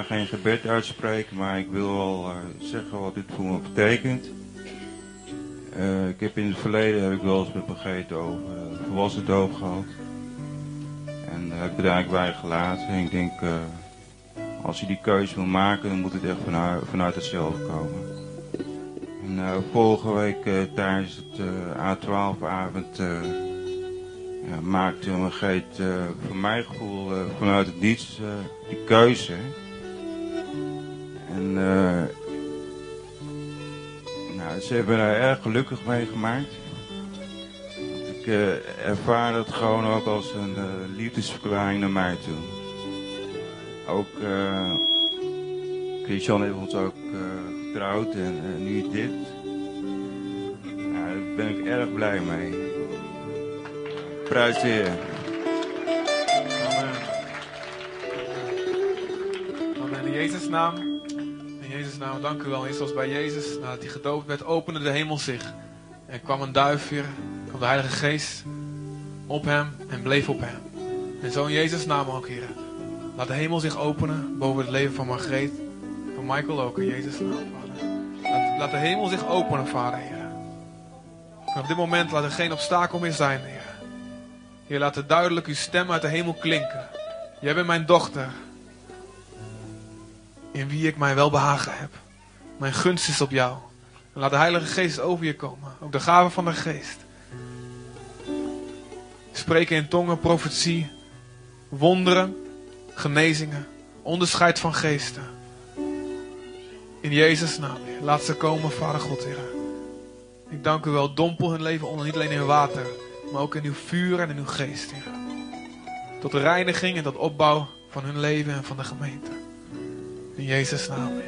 Geen 0.04 0.28
gebed 0.28 0.68
uitspreken, 0.68 1.38
maar 1.38 1.60
ik 1.60 1.68
wil 1.72 1.94
wel 1.94 2.30
eh, 2.30 2.36
zeggen 2.60 3.00
wat 3.00 3.16
dit 3.16 3.24
voor 3.36 3.46
me 3.46 3.60
betekent. 3.60 4.30
Eh, 5.76 6.10
ik 6.10 6.20
heb 6.20 6.38
in 6.38 6.48
het 6.48 6.58
verleden 6.58 7.04
heb 7.04 7.12
ik 7.12 7.22
wel 7.22 7.40
eens 7.40 7.54
met 7.54 7.68
Margreet 7.68 8.12
over 8.12 8.40
uh, 8.40 8.88
volwassen 8.88 9.26
doop 9.26 9.54
gehad. 9.54 9.86
En 11.06 11.50
daar 11.50 11.60
heb 11.60 11.72
ik 11.72 11.78
het 11.78 11.86
eigenlijk 11.86 12.24
bij 12.24 12.34
gelaten. 12.34 12.88
En 12.88 13.04
ik 13.04 13.12
denk, 13.12 13.32
als 14.64 14.80
je 14.80 14.86
die 14.86 15.00
keuze 15.02 15.36
wil 15.36 15.46
maken, 15.46 15.90
dan 15.90 16.00
moet 16.00 16.14
het 16.14 16.26
echt 16.26 16.38
vanuit, 16.44 16.84
vanuit 16.90 17.16
het 17.16 17.24
zelf 17.24 17.54
komen. 17.68 18.20
En 19.26 19.64
vorige 19.72 20.14
week 20.14 20.44
tijdens 20.76 21.16
het 21.16 21.48
A12-avond 21.78 22.98
ja, 24.50 24.62
maakte 24.62 25.10
Margreet 25.10 25.80
eh 25.80 26.04
voor 26.26 26.36
mijn 26.36 26.64
gevoel 26.64 27.12
vanuit 27.38 27.66
het 27.66 27.82
niets 27.82 28.20
die 28.70 28.84
keuze. 28.86 29.34
Nou, 34.46 34.60
ze 34.60 34.74
hebben 34.74 34.98
daar 34.98 35.16
erg 35.16 35.42
gelukkig 35.42 35.86
mee 35.86 36.06
gemaakt. 36.06 36.54
Ik 38.20 38.28
eh, 38.28 38.88
ervaar 38.88 39.34
dat 39.34 39.54
gewoon 39.54 39.86
ook 39.86 40.06
als 40.06 40.34
een 40.34 40.56
eh, 40.56 40.96
liefdesverklaring 40.96 41.80
naar 41.80 41.90
mij 41.90 42.16
toe. 42.16 42.38
Ook 43.88 44.08
eh 44.24 44.72
Christian 46.04 46.44
heeft 46.44 46.56
ons 46.56 46.76
ook 46.76 46.94
getrouwd 47.72 48.14
en 48.14 48.64
nu 48.64 48.90
dit. 48.92 49.12
Daar 50.94 51.16
ben 51.36 51.50
ik 51.50 51.66
erg 51.66 51.94
blij 51.94 52.20
mee. 52.20 52.54
Prijs 54.24 54.62
Heer. 54.62 54.92
Amen. 59.82 60.06
In 60.06 60.12
Jezus' 60.12 60.50
naam. 60.50 60.81
Naam, 62.02 62.22
dank 62.22 62.44
u 62.44 62.50
wel. 62.50 62.64
Heer, 62.64 62.74
zoals 62.74 62.94
bij 62.94 63.10
Jezus, 63.10 63.46
nadat 63.60 63.80
hij 63.80 63.88
gedoopt 63.88 64.28
werd, 64.28 64.44
opende 64.44 64.80
de 64.80 64.90
hemel 64.90 65.18
zich. 65.18 65.54
En 66.06 66.22
kwam 66.22 66.42
een 66.42 66.52
duif 66.52 66.90
weer, 66.90 67.06
kwam 67.48 67.60
de 67.60 67.66
Heilige 67.66 67.96
Geest 67.96 68.44
op 69.28 69.46
hem 69.46 69.76
en 69.90 70.02
bleef 70.02 70.30
op 70.30 70.40
hem. 70.40 70.60
En 71.22 71.32
zo 71.32 71.46
in 71.46 71.54
Jezus' 71.54 71.86
naam 71.86 72.10
ook, 72.10 72.28
Heer. 72.28 72.50
Laat 73.16 73.28
de 73.28 73.34
hemel 73.34 73.60
zich 73.60 73.78
openen 73.78 74.38
boven 74.38 74.62
het 74.62 74.72
leven 74.72 74.96
van 74.96 75.08
Margreet. 75.08 75.52
Van 76.16 76.26
Michael 76.26 76.62
ook, 76.62 76.80
in 76.80 76.86
Jezus' 76.86 77.20
naam, 77.20 77.32
Vader. 77.32 78.58
Laat, 78.58 78.72
de 78.72 78.78
hemel 78.78 79.08
zich 79.08 79.28
openen, 79.28 79.68
Vader, 79.68 80.00
Heer. 80.00 80.32
Op 81.58 81.68
dit 81.68 81.78
moment 81.78 82.12
laat 82.12 82.24
er 82.24 82.32
geen 82.32 82.52
obstakel 82.52 83.00
meer 83.00 83.14
zijn, 83.14 83.40
Heer. 83.40 83.76
Heer, 84.68 84.80
laat 84.80 84.96
er 84.96 85.08
duidelijk 85.08 85.48
uw 85.48 85.56
stem 85.56 85.92
uit 85.92 86.02
de 86.02 86.08
hemel 86.08 86.34
klinken. 86.34 86.88
Jij 87.42 87.54
bent 87.54 87.68
mijn 87.68 87.86
dochter. 87.86 88.30
In 90.52 90.68
wie 90.68 90.88
ik 90.88 90.98
mijn 90.98 91.16
welbehagen 91.16 91.78
heb. 91.78 91.92
Mijn 92.58 92.74
gunst 92.74 93.08
is 93.08 93.22
op 93.22 93.32
jou. 93.32 93.58
Laat 94.14 94.32
de 94.32 94.38
Heilige 94.38 94.66
Geest 94.66 95.00
over 95.00 95.26
je 95.26 95.36
komen. 95.36 95.72
Ook 95.80 95.92
de 95.92 96.00
gaven 96.00 96.32
van 96.32 96.46
de 96.46 96.54
Geest. 96.54 96.98
Spreken 99.32 99.76
in 99.76 99.88
tongen, 99.88 100.20
profetie, 100.20 100.92
wonderen, 101.70 102.36
genezingen, 102.94 103.68
onderscheid 104.02 104.60
van 104.60 104.74
geesten. 104.74 105.24
In 107.02 107.12
Jezus' 107.12 107.58
naam. 107.58 107.78
Laat 108.02 108.24
ze 108.24 108.34
komen, 108.34 108.72
Vader 108.72 109.02
God, 109.02 109.24
Heer. 109.24 109.50
Ik 110.50 110.64
dank 110.64 110.86
u 110.86 110.90
wel. 110.90 111.14
Dompel 111.14 111.52
hun 111.52 111.62
leven 111.62 111.88
onder, 111.88 112.06
niet 112.06 112.16
alleen 112.16 112.32
in 112.32 112.46
water, 112.46 112.86
maar 113.32 113.42
ook 113.42 113.56
in 113.56 113.64
uw 113.64 113.74
vuur 113.74 114.20
en 114.20 114.30
in 114.30 114.38
uw 114.38 114.46
geest, 114.46 114.92
Heer. 114.92 115.14
Tot 116.20 116.34
reiniging 116.34 116.98
en 116.98 117.04
tot 117.04 117.16
opbouw 117.16 117.68
van 117.90 118.04
hun 118.04 118.20
leven 118.20 118.54
en 118.54 118.64
van 118.64 118.78
de 118.78 118.84
gemeente. 118.84 119.41
In 120.36 120.44
Jezus' 120.44 120.88
naam. 120.88 121.00
Amen. 121.00 121.22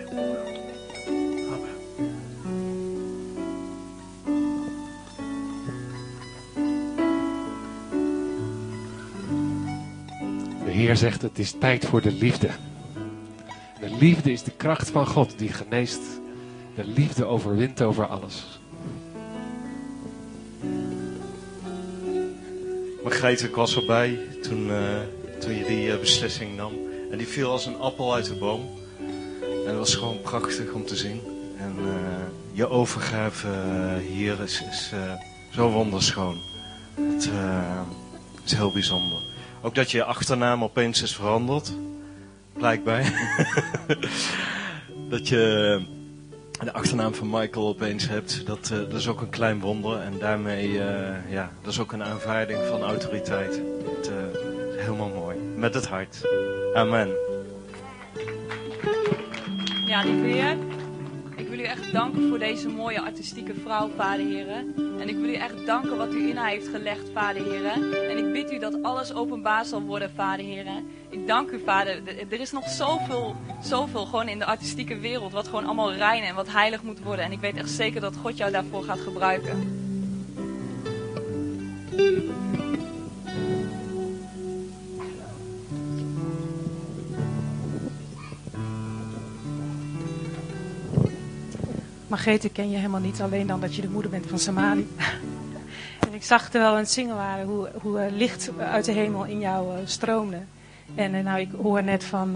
De 10.65 10.71
Heer 10.71 10.95
zegt 10.95 11.21
het 11.21 11.39
is 11.39 11.55
tijd 11.59 11.85
voor 11.85 12.01
de 12.01 12.11
liefde. 12.11 12.49
De 13.79 13.95
liefde 13.99 14.31
is 14.31 14.43
de 14.43 14.51
kracht 14.51 14.89
van 14.89 15.07
God 15.07 15.37
die 15.37 15.49
geneest. 15.49 16.01
De 16.75 16.85
liefde 16.85 17.25
overwint 17.25 17.81
over 17.81 18.07
alles. 18.07 18.59
Margreet, 23.03 23.43
ik 23.43 23.55
was 23.55 23.75
erbij 23.75 24.19
toen, 24.41 24.69
eh, 24.69 24.99
toen 25.39 25.53
je 25.53 25.65
die 25.65 25.91
eh, 25.91 25.99
beslissing 25.99 26.55
nam. 26.55 26.73
En 27.11 27.17
die 27.17 27.27
viel 27.27 27.49
als 27.49 27.65
een 27.65 27.79
appel 27.79 28.13
uit 28.13 28.25
de 28.25 28.35
boom. 28.35 28.81
En 29.63 29.69
het 29.69 29.77
was 29.77 29.95
gewoon 29.95 30.21
prachtig 30.21 30.71
om 30.71 30.85
te 30.85 30.95
zien. 30.95 31.21
En 31.57 31.75
eh, 31.77 32.23
je 32.51 32.67
overgave 32.69 33.47
eh, 33.47 33.95
hier 34.11 34.41
is, 34.41 34.63
is 34.71 34.91
eh, 34.93 35.13
zo 35.51 35.69
wonderschoon. 35.69 36.37
Het 36.95 37.29
is 38.45 38.53
heel 38.53 38.71
bijzonder. 38.71 39.21
Ook 39.61 39.75
dat 39.75 39.91
je 39.91 40.03
achternaam 40.03 40.63
opeens 40.63 41.01
is 41.01 41.15
veranderd. 41.15 41.73
Blijkbaar. 42.53 43.03
dat 45.09 45.27
je 45.27 45.81
de 46.63 46.73
achternaam 46.73 47.13
van 47.13 47.29
Michael 47.29 47.67
opeens 47.67 48.07
hebt. 48.07 48.45
Dat, 48.45 48.67
dat 48.67 48.93
is 48.93 49.07
ook 49.07 49.21
een 49.21 49.29
klein 49.29 49.59
wonder. 49.59 49.99
En 49.99 50.19
daarmee, 50.19 50.71
ja, 51.29 51.51
dat 51.61 51.71
is 51.71 51.79
ook 51.79 51.91
een 51.91 52.03
aanvaarding 52.03 52.59
van 52.67 52.81
autoriteit. 52.81 53.61
Het, 53.85 54.11
helemaal 54.77 55.09
mooi. 55.09 55.37
Met 55.55 55.73
het 55.73 55.87
hart. 55.87 56.27
Amen. 56.73 57.32
Ja, 59.93 60.03
lieve 60.03 60.57
ik 61.35 61.47
wil 61.47 61.59
u 61.59 61.63
echt 61.63 61.91
danken 61.91 62.29
voor 62.29 62.39
deze 62.39 62.69
mooie 62.69 63.01
artistieke 63.01 63.53
vrouw, 63.53 63.89
Vader 63.97 64.25
Heren. 64.25 64.73
En 64.99 65.09
ik 65.09 65.15
wil 65.15 65.29
u 65.29 65.33
echt 65.33 65.65
danken 65.65 65.97
wat 65.97 66.13
u 66.13 66.29
in 66.29 66.35
haar 66.37 66.49
heeft 66.49 66.67
gelegd, 66.67 67.09
Vader 67.13 67.43
Heren. 67.43 68.09
En 68.09 68.17
ik 68.17 68.33
bid 68.33 68.51
u 68.51 68.59
dat 68.59 68.83
alles 68.83 69.13
openbaar 69.13 69.65
zal 69.65 69.81
worden, 69.81 70.11
Vader 70.15 70.45
Heren. 70.45 70.87
Ik 71.09 71.27
dank 71.27 71.49
u, 71.49 71.61
Vader. 71.65 72.01
Er 72.29 72.39
is 72.39 72.51
nog 72.51 72.69
zoveel, 72.69 73.35
zoveel 73.61 74.05
gewoon 74.05 74.27
in 74.27 74.39
de 74.39 74.45
artistieke 74.45 74.99
wereld, 74.99 75.31
wat 75.31 75.47
gewoon 75.47 75.65
allemaal 75.65 75.93
rein 75.93 76.23
en 76.23 76.35
wat 76.35 76.51
heilig 76.51 76.83
moet 76.83 77.03
worden. 77.03 77.25
En 77.25 77.31
ik 77.31 77.39
weet 77.39 77.57
echt 77.57 77.69
zeker 77.69 78.01
dat 78.01 78.15
God 78.15 78.37
jou 78.37 78.51
daarvoor 78.51 78.83
gaat 78.83 78.99
gebruiken. 78.99 79.81
Margrethe 92.13 92.49
ken 92.49 92.69
je 92.69 92.75
helemaal 92.75 92.99
niet, 92.99 93.21
alleen 93.21 93.47
dan 93.47 93.59
dat 93.59 93.75
je 93.75 93.81
de 93.81 93.89
moeder 93.89 94.11
bent 94.11 94.25
van 94.27 94.39
Samali. 94.39 94.87
en 96.07 96.13
ik 96.13 96.23
zag 96.23 96.49
terwijl 96.49 96.71
we 96.71 96.77
aan 96.77 96.83
het 96.83 96.91
zingen 96.91 97.15
waren 97.15 97.45
hoe, 97.45 97.69
hoe 97.81 97.99
eh, 97.99 98.11
licht 98.11 98.51
uit 98.57 98.85
de 98.85 98.91
hemel 98.91 99.25
in 99.25 99.39
jou 99.39 99.75
eh, 99.75 99.77
stroomde. 99.85 100.39
En 100.95 101.13
eh, 101.13 101.23
nou, 101.23 101.39
ik 101.39 101.49
hoor 101.61 101.83
net 101.83 102.03
van 102.03 102.35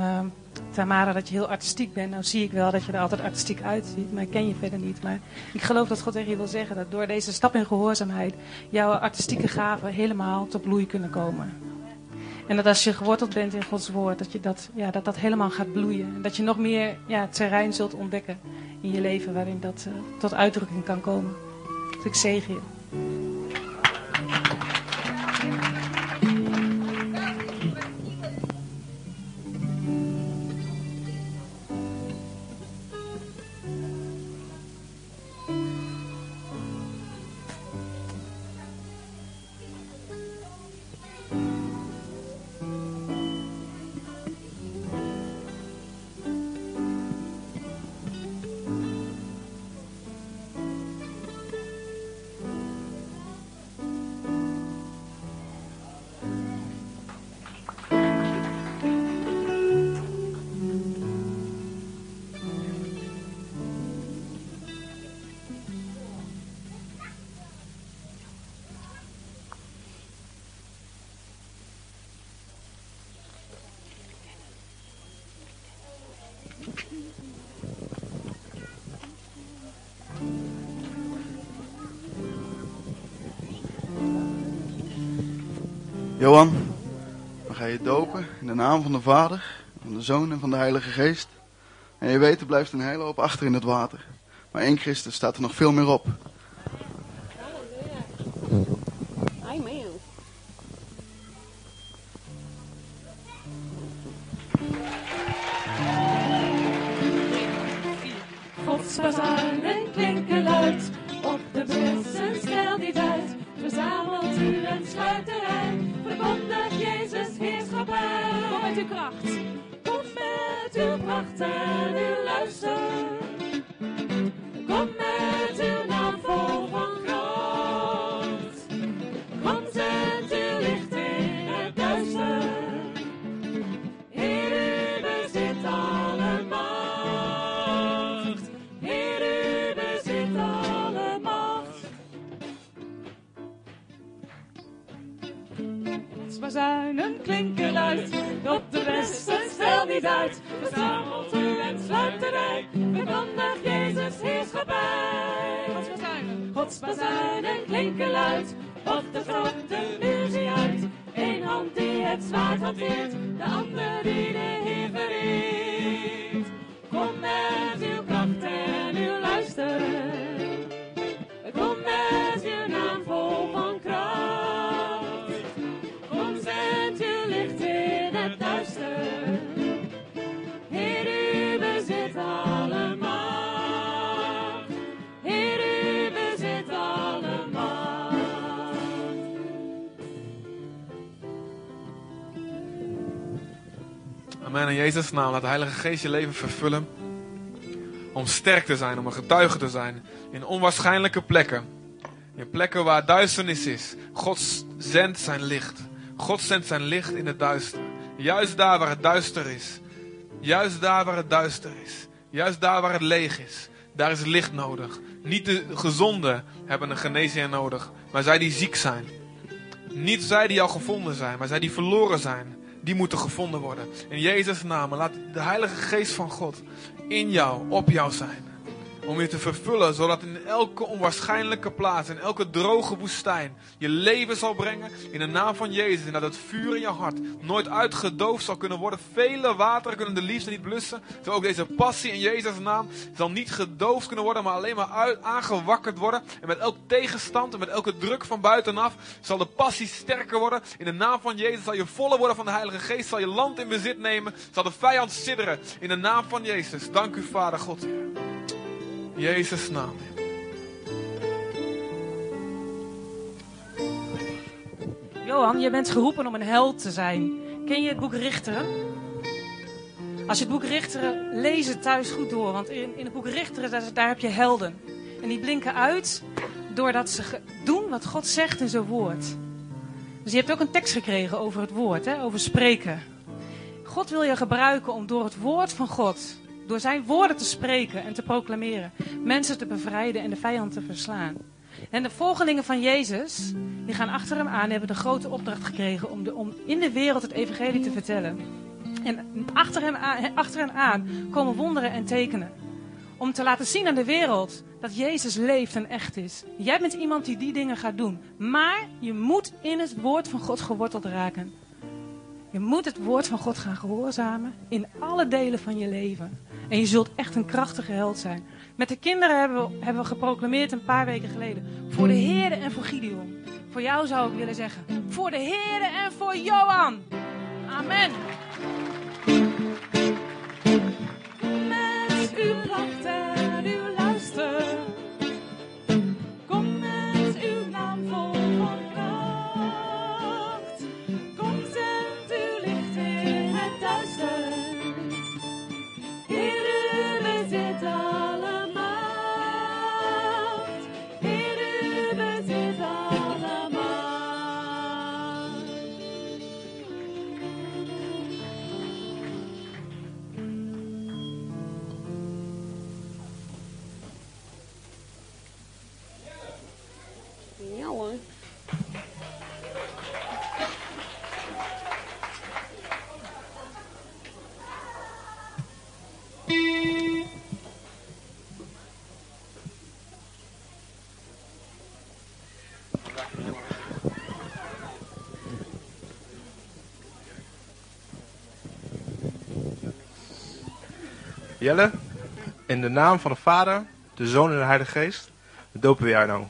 Tamara 0.71 1.13
dat 1.13 1.27
je 1.27 1.33
heel 1.33 1.49
artistiek 1.49 1.93
bent. 1.93 2.11
Nou 2.11 2.23
zie 2.23 2.43
ik 2.43 2.51
wel 2.51 2.71
dat 2.71 2.85
je 2.85 2.91
er 2.91 2.99
altijd 2.99 3.21
artistiek 3.21 3.61
uitziet, 3.61 4.13
maar 4.13 4.23
ik 4.23 4.29
ken 4.29 4.47
je 4.47 4.55
verder 4.55 4.79
niet. 4.79 5.03
Maar 5.03 5.19
ik 5.53 5.61
geloof 5.61 5.87
dat 5.87 6.01
God 6.01 6.13
tegen 6.13 6.29
je 6.29 6.37
wil 6.37 6.47
zeggen 6.47 6.75
dat 6.75 6.91
door 6.91 7.07
deze 7.07 7.33
stap 7.33 7.55
in 7.55 7.65
gehoorzaamheid 7.65 8.33
jouw 8.69 8.91
artistieke 8.91 9.47
gaven 9.47 9.93
helemaal 9.93 10.47
tot 10.47 10.61
bloei 10.61 10.87
kunnen 10.87 11.09
komen. 11.09 11.53
En 12.47 12.55
dat 12.55 12.65
als 12.65 12.83
je 12.83 12.93
geworteld 12.93 13.33
bent 13.33 13.53
in 13.53 13.63
Gods 13.63 13.89
woord, 13.89 14.17
dat 14.17 14.31
je 14.31 14.39
dat, 14.39 14.69
ja, 14.73 14.91
dat, 14.91 15.05
dat 15.05 15.17
helemaal 15.17 15.49
gaat 15.49 15.73
bloeien. 15.73 16.13
En 16.15 16.21
dat 16.21 16.35
je 16.35 16.43
nog 16.43 16.57
meer 16.57 16.97
ja, 17.05 17.27
terrein 17.27 17.73
zult 17.73 17.93
ontdekken 17.93 18.39
in 18.81 18.91
je 18.91 19.01
leven 19.01 19.33
waarin 19.33 19.59
dat 19.59 19.87
eh, 19.87 20.19
tot 20.19 20.33
uitdrukking 20.33 20.83
kan 20.83 21.01
komen. 21.01 21.33
Dus 21.95 22.05
ik 22.05 22.15
zegen 22.15 22.53
je. 22.53 23.26
Johan, 86.17 86.51
we 87.47 87.53
gaan 87.53 87.69
je 87.69 87.81
dopen 87.81 88.27
in 88.39 88.47
de 88.47 88.53
naam 88.53 88.81
van 88.81 88.91
de 88.91 89.01
Vader, 89.01 89.63
van 89.81 89.93
de 89.93 90.01
Zoon 90.01 90.31
en 90.31 90.39
van 90.39 90.49
de 90.49 90.55
Heilige 90.55 90.89
Geest. 90.89 91.27
En 91.97 92.09
je 92.09 92.17
weet, 92.17 92.39
er 92.39 92.45
blijft 92.45 92.71
een 92.71 92.81
hele 92.81 93.03
hoop 93.03 93.19
achter 93.19 93.45
in 93.45 93.53
het 93.53 93.63
water. 93.63 94.05
Maar 94.51 94.61
één 94.61 94.77
Christus 94.77 95.15
staat 95.15 95.35
er 95.35 95.41
nog 95.41 95.55
veel 95.55 95.71
meer 95.71 95.87
op. 95.87 96.07
bazuinen, 156.67 156.79
Gods 156.79 156.79
bazuinen 156.79 157.65
klinken 157.65 158.11
luid, 158.11 158.55
op 158.85 159.03
de 159.13 159.21
grote 159.21 159.97
muur 159.99 160.27
zie 160.29 160.49
uit. 160.49 160.87
Eén 161.13 161.43
hand 161.43 161.75
die 161.75 162.01
het 162.01 162.23
zwaard 162.23 162.61
hanteert, 162.61 163.11
de 163.11 163.43
ander 163.43 164.03
die 164.03 164.31
de 164.31 164.61
Heer 164.63 164.89
vereert. 164.93 166.47
Kom 166.89 167.19
met 167.19 167.89
uw 167.89 168.03
kracht 168.03 168.43
en 168.43 168.95
uw 168.95 169.19
luister. 169.19 170.06
Amen. 194.57 194.73
In 194.73 194.81
Jezus' 194.81 195.11
naam 195.11 195.31
laat 195.31 195.41
de 195.41 195.47
Heilige 195.47 195.79
Geest 195.79 196.01
je 196.01 196.09
leven 196.09 196.33
vervullen. 196.33 196.87
Om 198.13 198.25
sterk 198.25 198.65
te 198.65 198.77
zijn, 198.77 198.99
om 198.99 199.05
een 199.05 199.13
getuige 199.13 199.57
te 199.57 199.69
zijn. 199.69 200.05
In 200.31 200.45
onwaarschijnlijke 200.45 201.21
plekken. 201.21 201.65
In 202.35 202.49
plekken 202.49 202.83
waar 202.83 203.05
duisternis 203.05 203.65
is. 203.65 203.95
God 204.13 204.65
zendt 204.77 205.19
zijn 205.19 205.43
licht. 205.43 205.79
God 206.15 206.41
zendt 206.41 206.67
zijn 206.67 206.81
licht 206.81 207.13
in 207.13 207.25
het 207.25 207.39
duister. 207.39 207.79
Juist 208.15 208.57
daar 208.57 208.79
waar 208.79 208.89
het 208.89 209.03
duister 209.03 209.47
is. 209.49 209.79
Juist 210.39 210.81
daar 210.81 211.05
waar 211.05 211.17
het 211.17 211.29
duister 211.29 211.71
is. 211.83 212.07
Juist 212.29 212.61
daar 212.61 212.81
waar 212.81 212.93
het 212.93 213.01
leeg 213.01 213.39
is. 213.39 213.69
Daar 213.95 214.11
is 214.11 214.25
licht 214.25 214.53
nodig. 214.53 214.99
Niet 215.23 215.45
de 215.45 215.65
gezonden 215.73 216.43
hebben 216.65 216.89
een 216.89 216.97
geneesheer 216.97 217.49
nodig. 217.49 217.91
Maar 218.11 218.23
zij 218.23 218.37
die 218.37 218.51
ziek 218.51 218.75
zijn. 218.75 219.05
Niet 219.93 220.23
zij 220.23 220.47
die 220.47 220.61
al 220.61 220.67
gevonden 220.67 221.15
zijn, 221.15 221.37
maar 221.37 221.47
zij 221.47 221.59
die 221.59 221.71
verloren 221.71 222.19
zijn. 222.19 222.56
Die 222.87 222.95
moeten 222.95 223.17
gevonden 223.17 223.59
worden. 223.59 223.87
In 224.09 224.19
Jezus' 224.19 224.63
naam. 224.63 224.93
Laat 224.93 225.13
de 225.33 225.39
Heilige 225.39 225.75
Geest 225.75 226.11
van 226.11 226.29
God 226.29 226.61
in 227.07 227.31
jou, 227.31 227.69
op 227.69 227.89
jou 227.89 228.11
zijn. 228.11 228.46
Om 229.07 229.21
je 229.21 229.27
te 229.27 229.39
vervullen, 229.39 229.93
zodat 229.93 230.21
in 230.21 230.45
elke 230.45 230.85
onwaarschijnlijke 230.85 231.71
plaats, 231.71 232.09
in 232.09 232.19
elke 232.19 232.49
droge 232.49 232.97
woestijn, 232.97 233.57
je 233.77 233.89
leven 233.89 234.37
zal 234.37 234.53
brengen 234.53 234.91
in 235.11 235.19
de 235.19 235.25
naam 235.25 235.55
van 235.55 235.71
Jezus. 235.71 236.05
En 236.05 236.13
dat 236.13 236.21
het 236.21 236.37
vuur 236.37 236.75
in 236.75 236.81
je 236.81 236.87
hart 236.87 237.19
nooit 237.41 237.69
uitgedoofd 237.69 238.43
zal 238.43 238.57
kunnen 238.57 238.77
worden. 238.77 238.99
Vele 239.13 239.55
wateren 239.55 239.97
kunnen 239.97 240.15
de 240.15 240.21
liefde 240.21 240.51
niet 240.51 240.61
blussen. 240.61 241.01
Zo 241.23 241.31
ook 241.31 241.41
deze 241.41 241.65
passie 241.65 242.11
in 242.11 242.19
Jezus' 242.19 242.59
naam 242.59 242.87
zal 243.15 243.29
niet 243.29 243.51
gedoofd 243.51 244.05
kunnen 244.07 244.25
worden, 244.25 244.43
maar 244.43 244.53
alleen 244.53 244.75
maar 244.75 244.89
uit, 244.89 245.21
aangewakkerd 245.21 245.97
worden. 245.97 246.23
En 246.41 246.47
met 246.47 246.57
elk 246.57 246.77
tegenstand 246.87 247.53
en 247.53 247.59
met 247.59 247.69
elke 247.69 247.97
druk 247.97 248.25
van 248.25 248.41
buitenaf 248.41 248.95
zal 249.21 249.37
de 249.37 249.45
passie 249.45 249.87
sterker 249.87 250.39
worden. 250.39 250.61
In 250.77 250.85
de 250.85 250.91
naam 250.91 251.19
van 251.21 251.37
Jezus 251.37 251.63
zal 251.63 251.73
je 251.73 251.85
voller 251.85 252.17
worden 252.17 252.35
van 252.35 252.45
de 252.45 252.51
Heilige 252.51 252.79
Geest. 252.79 253.09
Zal 253.09 253.19
je 253.19 253.27
land 253.27 253.59
in 253.59 253.67
bezit 253.67 253.99
nemen. 253.99 254.33
Zal 254.51 254.63
de 254.63 254.71
vijand 254.71 255.11
sidderen. 255.11 255.59
In 255.79 255.89
de 255.89 255.95
naam 255.95 256.23
van 256.27 256.43
Jezus. 256.43 256.91
Dank 256.91 257.15
u, 257.15 257.23
Vader 257.23 257.59
God. 257.59 257.85
Jezus' 259.17 259.69
naam. 259.69 259.95
Johan, 265.25 265.59
je 265.59 265.69
bent 265.69 265.89
geroepen 265.89 266.27
om 266.27 266.35
een 266.35 266.41
held 266.41 266.81
te 266.81 266.91
zijn. 266.91 267.31
Ken 267.65 267.81
je 267.81 267.89
het 267.89 267.99
boek 267.99 268.13
Richteren? 268.13 268.65
Als 270.27 270.37
je 270.37 270.43
het 270.43 270.53
boek 270.53 270.63
Richteren 270.63 271.41
leest 271.41 271.81
thuis 271.81 272.09
goed 272.09 272.29
door. 272.29 272.51
Want 272.51 272.69
in, 272.69 272.97
in 272.97 273.05
het 273.05 273.13
boek 273.13 273.27
Richteren, 273.27 273.93
daar, 273.93 274.07
heb 274.07 274.19
je 274.19 274.27
helden. 274.27 274.79
En 275.21 275.29
die 275.29 275.39
blinken 275.39 275.73
uit 275.73 276.23
doordat 276.73 277.09
ze 277.09 277.23
doen 277.65 277.89
wat 277.89 278.05
God 278.05 278.27
zegt 278.27 278.61
in 278.61 278.69
zijn 278.69 278.83
woord. 278.83 279.25
Dus 280.23 280.31
je 280.31 280.37
hebt 280.37 280.51
ook 280.51 280.59
een 280.59 280.71
tekst 280.71 280.93
gekregen 280.93 281.39
over 281.39 281.61
het 281.61 281.71
woord, 281.71 282.05
hè? 282.05 282.21
over 282.21 282.39
spreken. 282.39 283.01
God 283.83 284.09
wil 284.09 284.23
je 284.23 284.35
gebruiken 284.35 284.93
om 284.93 285.07
door 285.07 285.23
het 285.23 285.37
woord 285.37 285.73
van 285.73 285.87
God, 285.87 286.19
door 286.67 286.79
zijn 286.79 287.03
woorden 287.05 287.37
te 287.37 287.45
spreken 287.45 288.03
en 288.03 288.13
te 288.13 288.21
proclameren, 288.21 288.91
mensen 289.23 289.57
te 289.57 289.65
bevrijden 289.65 290.21
en 290.21 290.29
de 290.29 290.35
vijand 290.35 290.73
te 290.73 290.81
verslaan. 290.81 291.35
En 291.89 292.03
de 292.03 292.09
volgelingen 292.09 292.63
van 292.63 292.81
Jezus, 292.81 293.53
die 293.85 293.95
gaan 293.95 294.09
achter 294.09 294.37
hem 294.37 294.47
aan, 294.47 294.69
hebben 294.69 294.87
de 294.87 294.95
grote 294.95 295.29
opdracht 295.29 295.63
gekregen 295.63 296.11
om, 296.11 296.23
de, 296.23 296.35
om 296.35 296.53
in 296.65 296.79
de 296.79 296.91
wereld 296.91 297.21
het 297.21 297.31
evangelie 297.31 297.81
te 297.81 297.91
vertellen. 297.91 298.39
En 299.03 299.45
achter 299.53 299.81
hem, 299.81 299.95
achter 300.35 300.59
hen 300.59 300.73
aan 300.73 301.09
komen 301.31 301.55
wonderen 301.55 301.91
en 301.91 302.05
tekenen. 302.05 302.51
Om 303.17 303.33
te 303.33 303.43
laten 303.43 303.65
zien 303.65 303.87
aan 303.87 303.95
de 303.95 304.03
wereld 304.03 304.63
dat 304.79 304.97
Jezus 304.97 305.35
leeft 305.35 305.75
en 305.75 305.89
echt 305.89 306.17
is. 306.17 306.43
Jij 306.57 306.79
bent 306.79 306.93
iemand 306.93 307.25
die 307.25 307.37
die 307.37 307.53
dingen 307.53 307.77
gaat 307.77 307.97
doen. 307.97 308.19
Maar 308.37 308.87
je 308.99 309.13
moet 309.13 309.53
in 309.61 309.79
het 309.79 310.01
woord 310.01 310.27
van 310.27 310.39
God 310.39 310.61
geworteld 310.61 311.05
raken. 311.05 311.53
Je 312.51 312.59
moet 312.59 312.85
het 312.85 313.03
woord 313.03 313.27
van 313.27 313.37
God 313.37 313.57
gaan 313.57 313.75
gehoorzamen 313.75 314.53
in 314.69 314.87
alle 314.99 315.27
delen 315.27 315.59
van 315.59 315.77
je 315.77 315.87
leven. 315.87 316.39
En 316.69 316.79
je 316.79 316.85
zult 316.85 317.09
echt 317.15 317.35
een 317.35 317.45
krachtige 317.45 317.91
held 317.91 318.17
zijn. 318.17 318.45
Met 318.75 318.87
de 318.87 318.95
kinderen 318.95 319.39
hebben 319.39 319.69
we, 319.69 319.85
hebben 319.85 320.01
we 320.03 320.07
geproclameerd 320.07 320.71
een 320.71 320.83
paar 320.83 321.05
weken 321.05 321.29
geleden. 321.29 321.87
Voor 321.89 322.07
de 322.07 322.13
Heerde 322.13 322.55
en 322.55 322.71
voor 322.71 322.83
Gideon. 322.83 323.35
Voor 323.69 323.81
jou 323.81 324.07
zou 324.07 324.31
ik 324.31 324.37
willen 324.37 324.55
zeggen. 324.55 324.85
Voor 325.09 325.31
de 325.31 325.37
Heerde 325.37 325.85
en 325.85 326.11
voor 326.11 326.37
Johan. 326.37 326.99
Amen. 327.69 328.11
Jelle, 391.67 391.91
in 392.65 392.81
de 392.81 392.89
naam 392.89 393.19
van 393.19 393.31
de 393.31 393.37
Vader, 393.37 393.85
de 394.13 394.27
Zoon 394.27 394.51
en 394.51 394.57
de 394.57 394.63
Heilige 394.63 394.91
Geest, 394.91 395.29
dopen 395.71 396.03
we 396.03 396.09
jou 396.09 396.27
nou. 396.27 396.43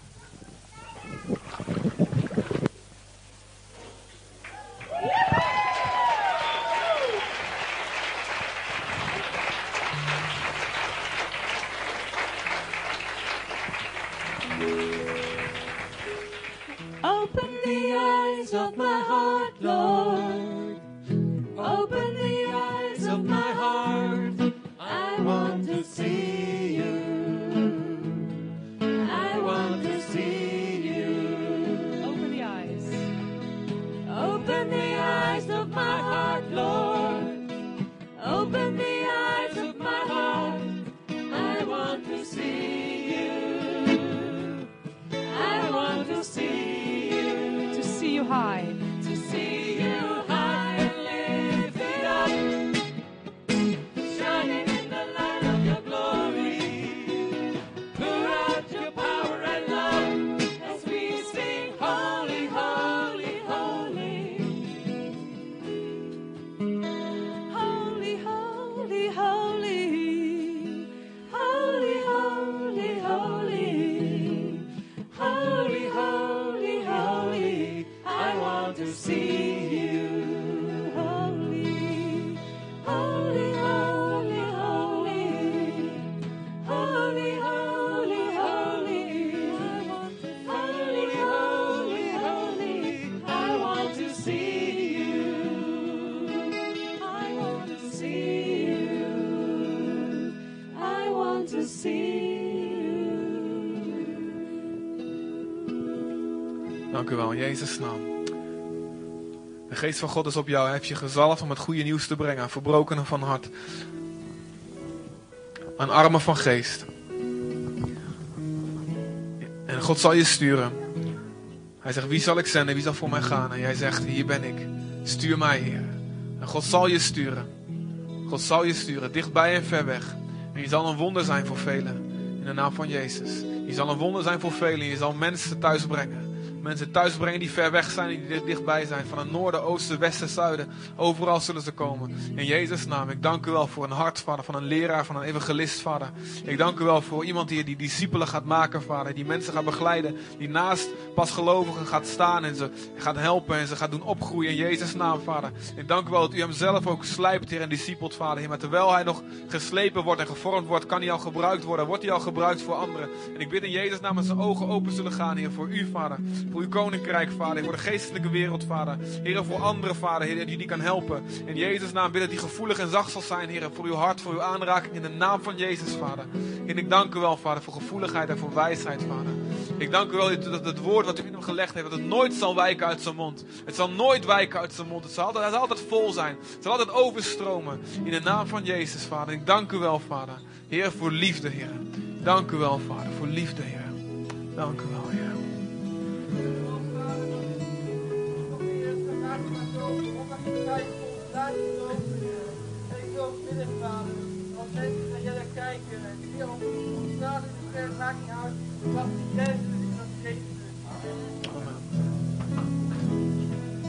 Dank 106.91 107.09
u 107.09 107.15
wel, 107.15 107.31
in 107.31 107.37
Jezus' 107.37 107.79
naam. 107.79 108.15
De 109.69 109.75
geest 109.75 109.99
van 109.99 110.09
God 110.09 110.25
is 110.25 110.35
op 110.35 110.47
jou. 110.47 110.63
Hij 110.63 110.73
heeft 110.73 110.87
je 110.87 110.95
gezalfd 110.95 111.41
om 111.41 111.49
het 111.49 111.59
goede 111.59 111.83
nieuws 111.83 112.07
te 112.07 112.15
brengen 112.15 112.43
aan 112.43 112.49
verbrokenen 112.49 113.05
van 113.05 113.21
hart. 113.21 113.49
Aan 115.77 115.89
armen 115.89 116.21
van 116.21 116.37
geest. 116.37 116.85
En 119.65 119.81
God 119.81 119.99
zal 119.99 120.13
je 120.13 120.23
sturen. 120.23 120.71
Hij 121.79 121.93
zegt, 121.93 122.07
wie 122.07 122.19
zal 122.19 122.37
ik 122.37 122.47
zenden? 122.47 122.75
Wie 122.75 122.83
zal 122.83 122.93
voor 122.93 123.09
mij 123.09 123.21
gaan? 123.21 123.53
En 123.53 123.59
jij 123.59 123.73
zegt, 123.73 124.03
hier 124.03 124.25
ben 124.25 124.43
ik. 124.43 124.65
Stuur 125.03 125.37
mij, 125.37 125.59
Heer. 125.59 125.83
En 126.39 126.47
God 126.47 126.63
zal 126.63 126.87
je 126.87 126.99
sturen. 126.99 127.49
God 128.27 128.41
zal 128.41 128.63
je 128.63 128.73
sturen, 128.73 129.11
dichtbij 129.11 129.55
en 129.55 129.63
ver 129.63 129.85
weg. 129.85 130.15
En 130.53 130.61
je 130.61 130.67
zal 130.67 130.87
een 130.87 130.97
wonder 130.97 131.23
zijn 131.23 131.45
voor 131.45 131.57
velen. 131.57 131.95
In 132.39 132.45
de 132.45 132.53
naam 132.53 132.73
van 132.73 132.87
Jezus. 132.87 133.29
Je 133.65 133.73
zal 133.73 133.89
een 133.89 133.97
wonder 133.97 134.23
zijn 134.23 134.39
voor 134.39 134.51
velen. 134.51 134.85
Je 134.85 134.97
zal 134.97 135.13
mensen 135.13 135.59
thuis 135.59 135.85
brengen. 135.85 136.26
Mensen 136.67 136.91
thuis 136.91 137.15
brengen 137.15 137.39
die 137.39 137.51
ver 137.51 137.71
weg 137.71 137.91
zijn, 137.91 138.07
die 138.09 138.27
dicht- 138.27 138.45
dichtbij 138.45 138.85
zijn. 138.85 139.05
Van 139.05 139.17
het 139.17 139.31
noorden, 139.31 139.63
oosten, 139.63 139.99
westen, 139.99 140.29
zuiden. 140.29 140.67
Overal 140.95 141.39
zullen 141.39 141.61
ze 141.61 141.71
komen. 141.71 142.15
In 142.35 142.45
Jezus' 142.45 142.85
naam. 142.85 143.09
Ik 143.09 143.23
dank 143.23 143.45
u 143.45 143.51
wel 143.51 143.67
voor 143.67 143.83
een 143.83 143.91
hart, 143.91 144.19
vader. 144.19 144.45
Van 144.45 144.55
een 144.55 144.63
leraar, 144.63 145.05
van 145.05 145.15
een 145.15 145.21
evangelist, 145.21 145.81
vader. 145.81 146.11
Ik 146.43 146.57
dank 146.57 146.79
u 146.79 146.83
wel 146.83 147.01
voor 147.01 147.25
iemand 147.25 147.49
die 147.49 147.63
die 147.63 147.75
discipelen 147.75 148.27
gaat 148.27 148.45
maken, 148.45 148.81
vader. 148.81 149.13
Die 149.13 149.25
mensen 149.25 149.53
gaat 149.53 149.65
begeleiden. 149.65 150.17
Die 150.37 150.49
naast 150.49 150.89
pasgelovigen 151.15 151.87
gaat 151.87 152.07
staan 152.07 152.43
en 152.43 152.55
ze 152.55 152.69
gaat 152.97 153.15
helpen 153.15 153.57
en 153.57 153.67
ze 153.67 153.75
gaat 153.75 153.91
doen 153.91 154.03
opgroeien. 154.03 154.51
In 154.51 154.57
Jezus' 154.57 154.95
naam, 154.95 155.19
vader. 155.21 155.51
Ik 155.75 155.87
dank 155.87 156.07
u 156.07 156.11
wel 156.11 156.21
dat 156.21 156.33
u 156.33 156.39
hem 156.39 156.51
zelf 156.51 156.87
ook 156.87 157.03
slijpt, 157.03 157.49
Heer, 157.49 157.61
en 157.61 157.69
discipelt, 157.69 158.15
vader. 158.15 158.37
Heer, 158.37 158.49
maar 158.49 158.57
terwijl 158.57 158.93
hij 158.93 159.03
nog 159.03 159.23
geslepen 159.47 160.03
wordt 160.03 160.21
en 160.21 160.27
gevormd 160.27 160.67
wordt, 160.67 160.85
kan 160.85 161.01
hij 161.01 161.11
al 161.11 161.19
gebruikt 161.19 161.63
worden. 161.63 161.85
Wordt 161.85 162.03
hij 162.03 162.11
al 162.11 162.19
gebruikt 162.19 162.61
voor 162.61 162.75
anderen. 162.75 163.09
En 163.35 163.41
ik 163.41 163.49
bid 163.49 163.63
in 163.63 163.71
Jezus' 163.71 163.99
naam 163.99 164.15
dat 164.15 164.25
zijn 164.25 164.39
ogen 164.39 164.67
open 164.67 164.91
zullen 164.91 165.11
gaan, 165.11 165.37
Heer, 165.37 165.51
voor 165.51 165.69
u, 165.69 165.89
vader. 165.91 166.17
Voor 166.57 166.65
uw 166.65 166.71
koninkrijk, 166.71 167.31
vader. 167.37 167.63
Voor 167.63 167.73
de 167.73 167.79
geestelijke 167.79 168.29
wereld, 168.29 168.63
vader. 168.63 168.97
Heer, 169.23 169.45
voor 169.45 169.61
anderen, 169.61 169.95
vader, 169.95 170.27
Heer, 170.27 170.45
die 170.45 170.57
die 170.57 170.67
kan 170.67 170.79
helpen. 170.79 171.23
In 171.45 171.55
Jezus' 171.55 171.91
naam 171.91 172.11
bid 172.11 172.21
dat 172.21 172.29
hij 172.29 172.39
gevoelig 172.39 172.79
en 172.79 172.89
zacht 172.89 173.11
zal 173.11 173.21
zijn, 173.21 173.49
Heer, 173.49 173.69
voor 173.73 173.85
uw 173.85 173.93
hart, 173.93 174.21
voor 174.21 174.33
uw 174.33 174.41
aanraking. 174.41 174.93
In 174.93 175.01
de 175.01 175.09
naam 175.09 175.43
van 175.43 175.57
Jezus, 175.57 175.95
vader. 175.95 176.25
En 176.67 176.77
ik 176.77 176.89
dank 176.89 177.15
u 177.15 177.19
wel, 177.19 177.37
vader, 177.37 177.63
voor 177.63 177.73
gevoeligheid 177.73 178.29
en 178.29 178.37
voor 178.37 178.53
wijsheid, 178.53 179.01
vader. 179.01 179.33
Ik 179.77 179.91
dank 179.91 180.11
u 180.11 180.15
wel 180.15 180.39
dat 180.39 180.65
het 180.65 180.79
woord 180.79 181.05
wat 181.05 181.19
u 181.19 181.25
in 181.25 181.33
hem 181.33 181.41
gelegd 181.41 181.73
heeft, 181.73 181.89
dat 181.89 181.99
het 181.99 182.07
nooit 182.07 182.33
zal 182.33 182.55
wijken 182.55 182.87
uit 182.87 183.01
zijn 183.01 183.15
mond. 183.15 183.45
Het 183.65 183.75
zal 183.75 183.89
nooit 183.89 184.25
wijken 184.25 184.59
uit 184.59 184.73
zijn 184.73 184.87
mond. 184.87 185.03
Het 185.03 185.13
zal 185.13 185.25
altijd, 185.25 185.43
het 185.43 185.53
zal 185.53 185.61
altijd 185.61 185.85
vol 185.87 186.11
zijn. 186.11 186.37
Het 186.39 186.63
zal 186.63 186.71
altijd 186.71 186.91
overstromen. 186.91 187.81
In 188.03 188.11
de 188.11 188.21
naam 188.21 188.47
van 188.47 188.63
Jezus, 188.63 189.03
vader. 189.03 189.33
Ik 189.33 189.45
dank 189.45 189.71
u 189.71 189.77
wel, 189.77 189.99
vader. 190.07 190.41
Heer, 190.67 190.91
voor 190.91 191.11
liefde, 191.11 191.49
Heer. 191.49 191.71
Dank 192.23 192.51
u 192.51 192.57
wel, 192.57 192.79
vader, 192.87 193.11
voor 193.17 193.27
liefde, 193.27 193.61
Heer. 193.61 193.85
Dank 194.55 194.81
u 194.81 194.85
wel, 194.91 195.09
Heer. 195.09 195.26
En 200.67 200.83
ik 203.03 203.13
wil 203.13 203.33
bidden, 203.49 203.67
vader, 203.81 204.13
als 204.57 204.67
mensen 204.73 205.09
naar 205.11 205.21
jullie 205.21 205.47
kijken 205.53 205.97
en 206.05 206.17
die 206.19 206.29
in 206.29 207.19
de 207.19 207.39
verre 207.71 207.91
maakt 207.97 208.17
niet 208.21 208.29
uit 208.43 208.53
wat 208.93 209.05
Jezus 209.35 209.53
is, 209.53 209.87
wat 209.97 210.07
Jezus. 210.21 210.55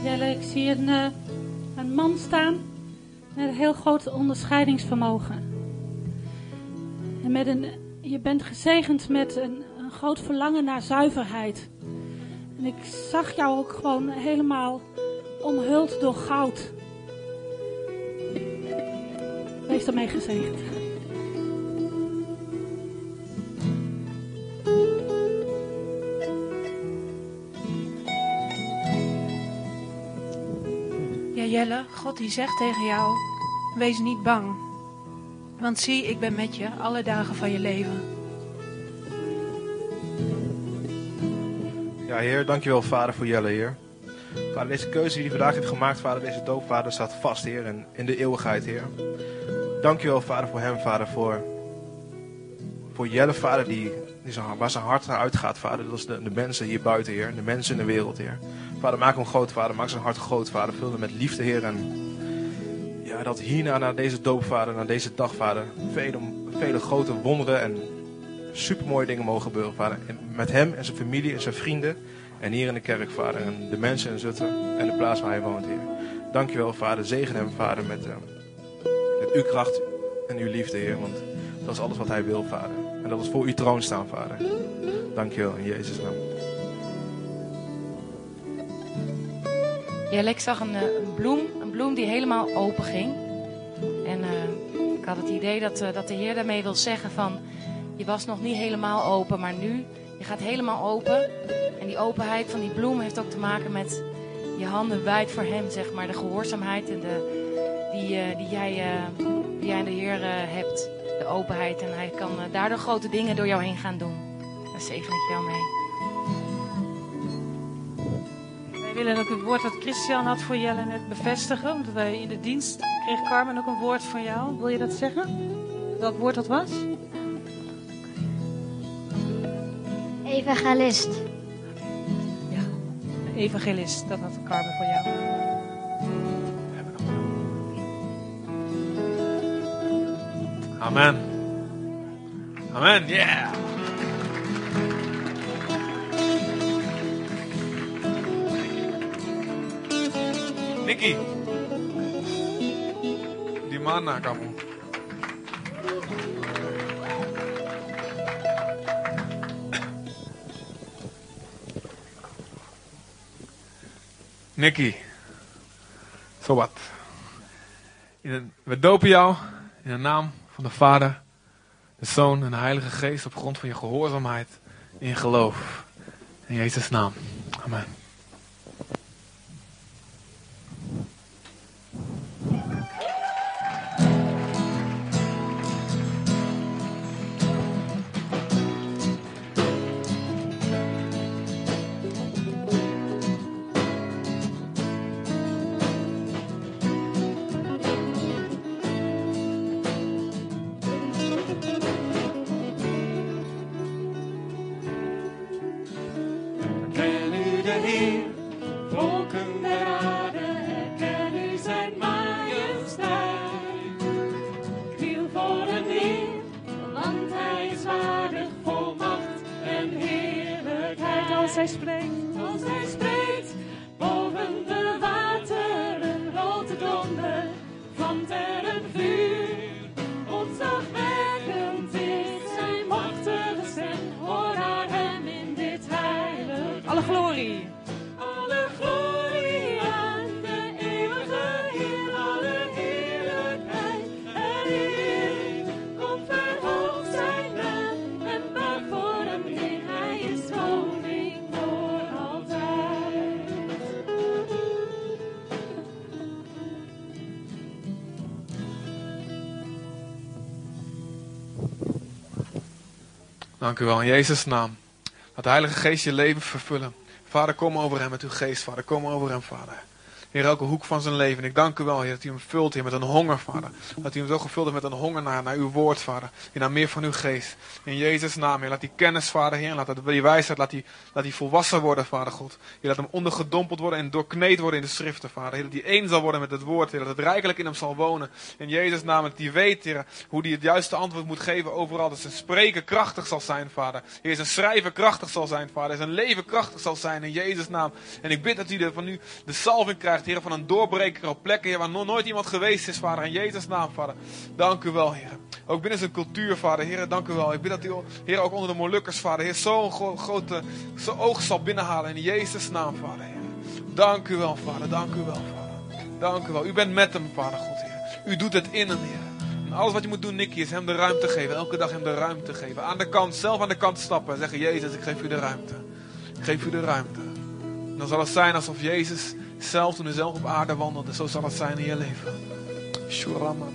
Jelle, 0.03 0.25
ik 0.25 0.43
zie 0.43 0.69
een, 0.69 0.89
eh, 0.89 1.05
een 1.75 1.93
man 1.93 2.17
staan 2.17 2.57
met 3.35 3.47
een 3.47 3.55
heel 3.55 3.73
groot 3.73 4.13
onderscheidingsvermogen. 4.13 5.53
En 7.23 7.31
met 7.31 7.47
een, 7.47 7.65
je 8.01 8.19
bent 8.19 8.43
gezegend 8.43 9.09
met 9.09 9.35
een 9.35 9.63
groot 9.91 10.19
verlangen 10.19 10.63
naar 10.63 10.81
zuiverheid. 10.81 11.69
En 12.57 12.65
ik 12.65 12.85
zag 13.11 13.35
jou 13.35 13.57
ook 13.57 13.71
gewoon 13.71 14.09
helemaal 14.09 14.81
omhuld 15.41 15.99
door 15.99 16.15
goud. 16.15 16.71
Wees 19.67 19.85
ermee 19.85 20.07
gezegend. 20.07 20.59
Ja, 31.33 31.45
Jelle, 31.45 31.85
God 31.95 32.17
die 32.17 32.29
zegt 32.29 32.57
tegen 32.57 32.85
jou: 32.85 33.15
wees 33.77 33.99
niet 33.99 34.23
bang. 34.23 34.55
Want 35.59 35.79
zie, 35.79 36.05
ik 36.05 36.19
ben 36.19 36.35
met 36.35 36.55
je 36.55 36.69
alle 36.79 37.03
dagen 37.03 37.35
van 37.35 37.51
je 37.51 37.59
leven. 37.59 38.01
Ja, 42.07 42.17
Heer, 42.17 42.45
dankjewel, 42.45 42.81
Vader, 42.81 43.13
voor 43.13 43.27
Jelle, 43.27 43.47
Heer. 43.47 43.77
Vader, 44.53 44.67
deze 44.67 44.89
keuze 44.89 45.13
die 45.13 45.27
hij 45.27 45.37
vandaag 45.37 45.53
heeft 45.53 45.67
gemaakt, 45.67 45.99
Vader, 45.99 46.21
deze 46.21 46.43
doop, 46.43 46.67
Vader, 46.67 46.91
staat 46.91 47.13
vast, 47.13 47.43
Heer, 47.43 47.65
en 47.65 47.85
in 47.91 48.05
de 48.05 48.17
eeuwigheid, 48.17 48.65
Heer. 48.65 48.83
Dankjewel, 49.81 50.21
Vader, 50.21 50.49
voor 50.49 50.59
hem, 50.59 50.77
Vader, 50.77 51.07
voor, 51.07 51.43
voor 52.93 53.07
Jelle, 53.07 53.33
Vader, 53.33 53.65
die, 53.65 53.91
die 54.23 54.33
zijn, 54.33 54.45
waar 54.57 54.69
zijn 54.69 54.83
hart 54.83 55.07
naar 55.07 55.17
uitgaat, 55.17 55.57
Vader. 55.57 55.85
Dat 55.85 55.97
is 55.97 56.05
de, 56.05 56.23
de 56.23 56.31
mensen 56.31 56.65
hier 56.65 56.81
buiten, 56.81 57.13
Heer, 57.13 57.35
de 57.35 57.41
mensen 57.41 57.79
in 57.79 57.85
de 57.85 57.93
wereld, 57.93 58.17
Heer. 58.17 58.39
Vader, 58.79 58.99
maak 58.99 59.15
hem 59.15 59.25
groot, 59.25 59.51
Vader, 59.51 59.75
maak 59.75 59.89
zijn 59.89 60.01
hart 60.01 60.17
groot, 60.17 60.49
Vader. 60.49 60.73
Vul 60.73 60.91
hem 60.91 60.99
met 60.99 61.11
liefde, 61.11 61.43
Heer, 61.43 61.63
en 61.63 61.77
ja, 63.03 63.23
dat 63.23 63.39
hierna, 63.39 63.77
naar 63.77 63.95
deze 63.95 64.21
doop, 64.21 64.43
Vader, 64.43 64.73
naar 64.73 64.87
deze 64.87 65.11
dag, 65.15 65.35
Vader, 65.35 65.63
vele, 65.93 66.17
vele 66.57 66.79
grote 66.79 67.13
wonderen 67.13 67.61
en 67.61 67.77
supermooie 68.51 69.07
dingen 69.07 69.25
mogen 69.25 69.41
gebeuren, 69.41 69.73
Vader. 69.73 69.97
Met 70.35 70.51
hem 70.51 70.73
en 70.73 70.85
zijn 70.85 70.97
familie 70.97 71.33
en 71.33 71.41
zijn 71.41 71.55
vrienden. 71.55 71.97
En 72.39 72.51
hier 72.51 72.67
in 72.67 72.73
de 72.73 72.79
kerk, 72.79 73.11
Vader. 73.11 73.41
En 73.41 73.69
de 73.69 73.77
mensen 73.77 74.11
in 74.11 74.19
Zutten 74.19 74.77
en 74.77 74.85
de 74.87 74.93
plaats 74.97 75.21
waar 75.21 75.29
hij 75.29 75.41
woont, 75.41 75.65
Heer. 75.65 75.79
Dankjewel, 76.31 76.73
Vader. 76.73 77.05
Zegen 77.05 77.35
hem, 77.35 77.49
Vader, 77.49 77.85
met, 77.85 78.05
eh, 78.05 78.11
met 79.19 79.31
uw 79.33 79.43
kracht 79.43 79.81
en 80.27 80.37
uw 80.37 80.51
liefde, 80.51 80.77
Heer. 80.77 80.99
Want 80.99 81.15
dat 81.65 81.73
is 81.73 81.79
alles 81.79 81.97
wat 81.97 82.07
hij 82.07 82.23
wil, 82.23 82.43
Vader. 82.43 82.75
En 83.03 83.09
dat 83.09 83.21
is 83.21 83.29
voor 83.29 83.43
uw 83.43 83.53
troon 83.53 83.81
staan, 83.81 84.07
Vader. 84.07 84.37
Dankjewel, 85.15 85.55
in 85.55 85.63
Jezus' 85.63 86.01
naam. 86.01 86.13
Jelle, 90.11 90.29
ik 90.29 90.39
zag 90.39 90.59
een, 90.59 90.75
eh, 90.75 90.81
een 90.81 91.13
bloem, 91.15 91.39
een 91.61 91.69
bloem 91.69 91.93
die 91.93 92.05
helemaal 92.05 92.55
open 92.55 92.83
ging. 92.83 93.13
En 94.05 94.23
eh, 94.23 94.99
ik 94.99 95.05
had 95.05 95.17
het 95.17 95.29
idee 95.29 95.59
dat, 95.59 95.77
dat 95.93 96.07
de 96.07 96.13
Heer 96.13 96.35
daarmee 96.35 96.63
wil 96.63 96.75
zeggen 96.75 97.11
van... 97.11 97.39
Je 97.95 98.05
was 98.05 98.25
nog 98.25 98.41
niet 98.41 98.55
helemaal 98.55 99.05
open, 99.05 99.39
maar 99.39 99.53
nu, 99.53 99.85
je 100.19 100.25
gaat 100.25 100.39
helemaal 100.39 100.89
open. 100.89 101.29
En 101.79 101.87
die 101.87 101.97
openheid 101.97 102.51
van 102.51 102.59
die 102.59 102.69
bloem 102.69 102.99
heeft 102.99 103.19
ook 103.19 103.29
te 103.29 103.37
maken 103.37 103.71
met 103.71 104.03
je 104.57 104.65
handen 104.65 105.03
wijd 105.03 105.31
voor 105.31 105.43
hem, 105.43 105.69
zeg 105.69 105.93
maar. 105.93 106.07
De 106.07 106.13
gehoorzaamheid 106.13 106.89
en 106.89 106.99
de, 106.99 107.47
die, 107.91 108.19
eh, 108.19 108.37
die, 108.37 108.47
jij, 108.47 108.79
eh, 108.79 109.25
die 109.59 109.67
jij 109.67 109.77
aan 109.77 109.85
de 109.85 109.91
Heer 109.91 110.23
eh, 110.23 110.29
hebt. 110.31 110.89
De 111.19 111.25
openheid. 111.25 111.81
En 111.81 111.93
hij 111.95 112.11
kan 112.17 112.29
daardoor 112.51 112.77
grote 112.77 113.09
dingen 113.09 113.35
door 113.35 113.47
jou 113.47 113.63
heen 113.63 113.77
gaan 113.77 113.97
doen. 113.97 114.17
Daar 114.71 114.81
zegen 114.81 115.13
ik 115.13 115.29
jou 115.29 115.45
mee. 115.45 115.77
Wij 118.81 118.93
willen 118.93 119.17
ook 119.17 119.29
het 119.29 119.41
woord 119.41 119.61
dat 119.61 119.75
Christian 119.79 120.25
had 120.25 120.41
voor 120.41 120.57
Jelle 120.57 120.85
net 120.85 121.09
bevestigen. 121.09 121.71
Omdat 121.71 121.93
wij 121.93 122.21
in 122.21 122.27
de 122.27 122.39
dienst 122.39 122.79
kreeg 123.05 123.21
Carmen 123.29 123.57
ook 123.57 123.67
een 123.67 123.79
woord 123.79 124.03
van 124.03 124.23
jou. 124.23 124.57
Wil 124.57 124.67
je 124.67 124.77
dat 124.77 124.93
zeggen? 124.93 125.57
Welk 125.99 126.17
woord 126.17 126.35
dat 126.35 126.47
was? 126.47 126.69
Evangelist. 130.29 131.09
Evangelist, 133.35 134.07
dat 134.07 134.19
had 134.19 134.39
Carmen 134.43 134.73
voor 134.73 134.85
jou. 134.85 135.07
Amen. 140.79 141.15
Amen, 142.73 143.07
yeah. 143.07 143.51
Nicky. 150.85 151.15
Di 153.69 153.79
mana 153.79 154.19
kamu? 154.19 154.68
Nicky. 164.59 164.95
Zowat. 166.43 166.71
We 168.63 168.79
dopen 168.79 169.09
jou 169.09 169.35
in 169.83 169.91
de 169.91 169.97
naam 169.97 170.31
van 170.53 170.63
de 170.63 170.69
Vader, 170.69 171.21
de 171.99 172.05
Zoon 172.05 172.43
en 172.43 172.51
de 172.51 172.57
Heilige 172.57 172.89
Geest 172.89 173.25
op 173.25 173.35
grond 173.35 173.57
van 173.57 173.69
je 173.69 173.75
gehoorzaamheid 173.75 174.47
in 174.97 175.15
geloof. 175.15 175.85
In 176.45 176.55
Jezus' 176.55 176.89
naam. 176.89 177.13
Amen. 177.63 177.98
Dank 263.69 263.81
u 263.81 263.85
wel, 263.85 264.01
in 264.01 264.07
Jezus' 264.07 264.45
naam. 264.45 264.77
Laat 265.35 265.43
de 265.43 265.49
Heilige 265.49 265.79
Geest 265.79 266.03
je 266.03 266.13
leven 266.13 266.41
vervullen. 266.41 266.95
Vader, 267.29 267.53
kom 267.53 267.77
over 267.77 267.99
hem 267.99 268.09
met 268.09 268.21
uw 268.21 268.29
geest, 268.29 268.63
Vader. 268.63 268.83
Kom 268.83 269.07
over 269.07 269.29
hem, 269.29 269.41
Vader. 269.41 269.83
Heer, 270.31 270.45
elke 270.45 270.63
hoek 270.63 270.85
van 270.85 271.01
zijn 271.01 271.15
leven. 271.15 271.43
En 271.43 271.49
ik 271.49 271.55
dank 271.55 271.79
u 271.79 271.83
wel, 271.83 272.01
Heer, 272.01 272.13
dat 272.13 272.23
u 272.23 272.29
hem 272.29 272.39
vult, 272.39 272.73
Heer, 272.73 272.83
met 272.83 272.93
een 272.93 273.01
honger, 273.01 273.39
Vader. 273.39 273.71
Dat 273.95 274.15
u 274.15 274.19
hem 274.19 274.27
zo 274.27 274.39
gevuld 274.39 274.69
heeft 274.69 274.81
met 274.81 274.91
een 274.91 274.97
honger 274.97 275.21
naar, 275.21 275.43
naar 275.43 275.55
uw 275.55 275.71
woord, 275.71 275.99
Vader. 275.99 276.29
En 276.53 276.59
naar 276.59 276.71
meer 276.71 276.87
van 276.87 277.03
uw 277.03 277.11
geest. 277.11 277.55
In 277.83 277.97
Jezus' 277.97 278.35
naam, 278.35 278.59
Heer. 278.59 278.69
Laat 278.69 278.81
die 278.81 278.91
kennis, 278.95 279.29
Vader, 279.29 279.59
Heer. 279.59 279.75
Laat 279.75 280.05
die 280.05 280.21
wijsheid, 280.21 280.57
laat 280.57 280.69
die, 280.69 280.85
laat 281.13 281.23
die 281.23 281.35
volwassen 281.35 281.81
worden, 281.81 282.05
Vader 282.05 282.33
God. 282.33 282.57
Heer, 282.61 282.89
laat 282.89 282.97
hem 282.97 283.07
ondergedompeld 283.11 283.79
worden 283.79 283.99
en 283.99 284.09
doorkneed 284.09 284.59
worden 284.59 284.79
in 284.79 284.85
de 284.85 284.91
schriften, 284.91 285.29
Vader. 285.29 285.53
Heer, 285.53 285.63
dat 285.63 285.73
hij 285.73 285.83
één 285.83 286.09
zal 286.09 286.21
worden 286.21 286.41
met 286.41 286.51
het 286.51 286.61
woord, 286.61 286.91
Heer. 286.91 286.99
Dat 286.99 287.17
het 287.17 287.19
rijkelijk 287.19 287.57
in 287.57 287.65
hem 287.65 287.73
zal 287.73 287.95
wonen. 287.95 288.29
In 288.57 288.69
Jezus' 288.69 289.03
naam, 289.03 289.23
dat 289.23 289.37
hij 289.37 289.51
weet, 289.51 289.83
Heer, 289.83 290.05
hoe 290.27 290.41
hij 290.41 290.51
het 290.51 290.61
juiste 290.61 290.95
antwoord 290.95 291.25
moet 291.25 291.39
geven 291.39 291.73
overal. 291.73 292.09
Dat 292.09 292.19
zijn 292.19 292.33
spreken 292.33 292.83
krachtig 292.83 293.27
zal 293.27 293.41
zijn, 293.41 293.69
Vader. 293.69 294.03
Heer, 294.21 294.35
zijn 294.35 294.47
schrijven 294.47 294.93
krachtig 294.93 295.29
zal 295.29 295.47
zijn, 295.47 295.69
Vader. 295.73 295.97
Zijn 295.97 296.11
leven 296.11 296.45
krachtig 296.45 296.79
zal 296.79 296.95
zijn, 296.95 297.23
in 297.23 297.31
Jezus' 297.31 297.69
naam. 297.69 297.91
En 298.21 298.31
ik 298.31 298.41
bid 298.41 298.57
dat 298.57 298.71
u 298.71 298.91
van 298.93 299.07
u 299.07 299.19
de 299.45 299.53
salving 299.53 299.97
krijgt, 299.97 300.17
Heer, 300.25 300.41
van 300.41 300.51
een 300.51 300.67
doorbreker 300.67 301.29
op 301.29 301.43
plekken, 301.43 301.79
waar 301.79 301.89
nog 301.89 302.05
nooit 302.05 302.25
iemand 302.25 302.45
geweest 302.45 302.87
is, 302.87 302.97
Vader. 302.97 303.25
In 303.25 303.31
Jezus' 303.31 303.67
naam, 303.67 303.89
Vader. 303.93 304.15
Dank 304.55 304.83
u 304.83 304.91
wel, 304.91 305.13
Heer. 305.13 305.37
Ook 305.65 305.81
binnen 305.81 305.99
zijn 305.99 306.11
cultuur, 306.11 306.57
Vader. 306.57 306.85
Heer, 306.85 307.07
dank 307.07 307.27
u 307.27 307.33
wel. 307.33 307.53
Ik 307.53 307.61
bid 307.61 307.71
dat 307.71 307.85
u, 307.85 307.93
Heer, 308.25 308.39
ook 308.39 308.53
onder 308.53 308.69
de 308.69 308.75
Molukkers, 308.75 309.19
Vader. 309.19 309.45
Heer, 309.45 309.55
zo'n 309.55 309.91
gro- 309.91 310.15
grote 310.15 310.61
zo 310.97 311.15
oog 311.17 311.41
zal 311.41 311.61
binnenhalen. 311.61 312.15
In 312.15 312.21
Jezus' 312.21 312.69
naam, 312.69 312.95
Vader, 312.95 313.25
Heer. 313.25 313.83
Dank 313.93 314.27
u 314.27 314.35
wel, 314.35 314.55
Vader. 314.55 314.89
Dank 314.89 315.13
u 315.13 315.23
wel, 315.25 315.35
Vader. 315.35 316.05
Dank 316.19 316.47
u 316.47 316.51
wel. 316.51 316.65
U 316.65 316.73
bent 316.73 316.93
met 316.93 317.13
hem, 317.13 317.31
Vader 317.33 317.59
God, 317.59 317.81
Heer. 317.81 318.33
U 318.33 318.35
doet 318.35 318.53
het 318.53 318.67
in 318.71 318.89
hem, 318.89 318.99
Heer. 319.01 319.47
En 319.65 319.73
alles 319.73 319.93
wat 319.93 320.01
je 320.01 320.07
moet 320.07 320.21
doen, 320.21 320.35
Nicky, 320.35 320.59
is 320.59 320.71
hem 320.71 320.85
de 320.85 320.95
ruimte 320.95 321.27
geven. 321.27 321.55
Elke 321.55 321.77
dag 321.77 321.91
hem 321.91 322.03
de 322.03 322.13
ruimte 322.13 322.53
geven. 322.53 322.83
Aan 322.83 322.97
de 322.97 323.09
kant, 323.09 323.35
zelf 323.35 323.61
aan 323.61 323.69
de 323.69 323.77
kant 323.77 323.99
stappen. 323.99 324.33
En 324.33 324.39
zeggen, 324.39 324.59
Jezus, 324.59 324.93
ik 324.93 325.01
geef 325.01 325.21
u 325.21 325.27
de 325.27 325.35
ruimte. 325.35 325.73
Ik 326.37 326.43
geef 326.43 326.65
u 326.65 326.69
de 326.69 326.79
ruimte. 326.79 327.19
Dan 327.97 328.07
zal 328.07 328.19
het 328.19 328.27
zijn 328.27 328.55
alsof 328.55 328.81
Jezus 328.81 329.33
zelf, 329.59 329.95
toen 329.95 330.05
hij 330.05 330.13
zelf 330.13 330.35
op 330.35 330.45
aarde 330.45 330.75
wandelde, 330.75 331.13
zo 331.13 331.27
zal 331.27 331.43
het 331.43 331.53
zijn 331.53 331.77
in 331.77 331.85
je 331.85 331.95
leven. 331.95 332.33
Shurama. 333.09 333.65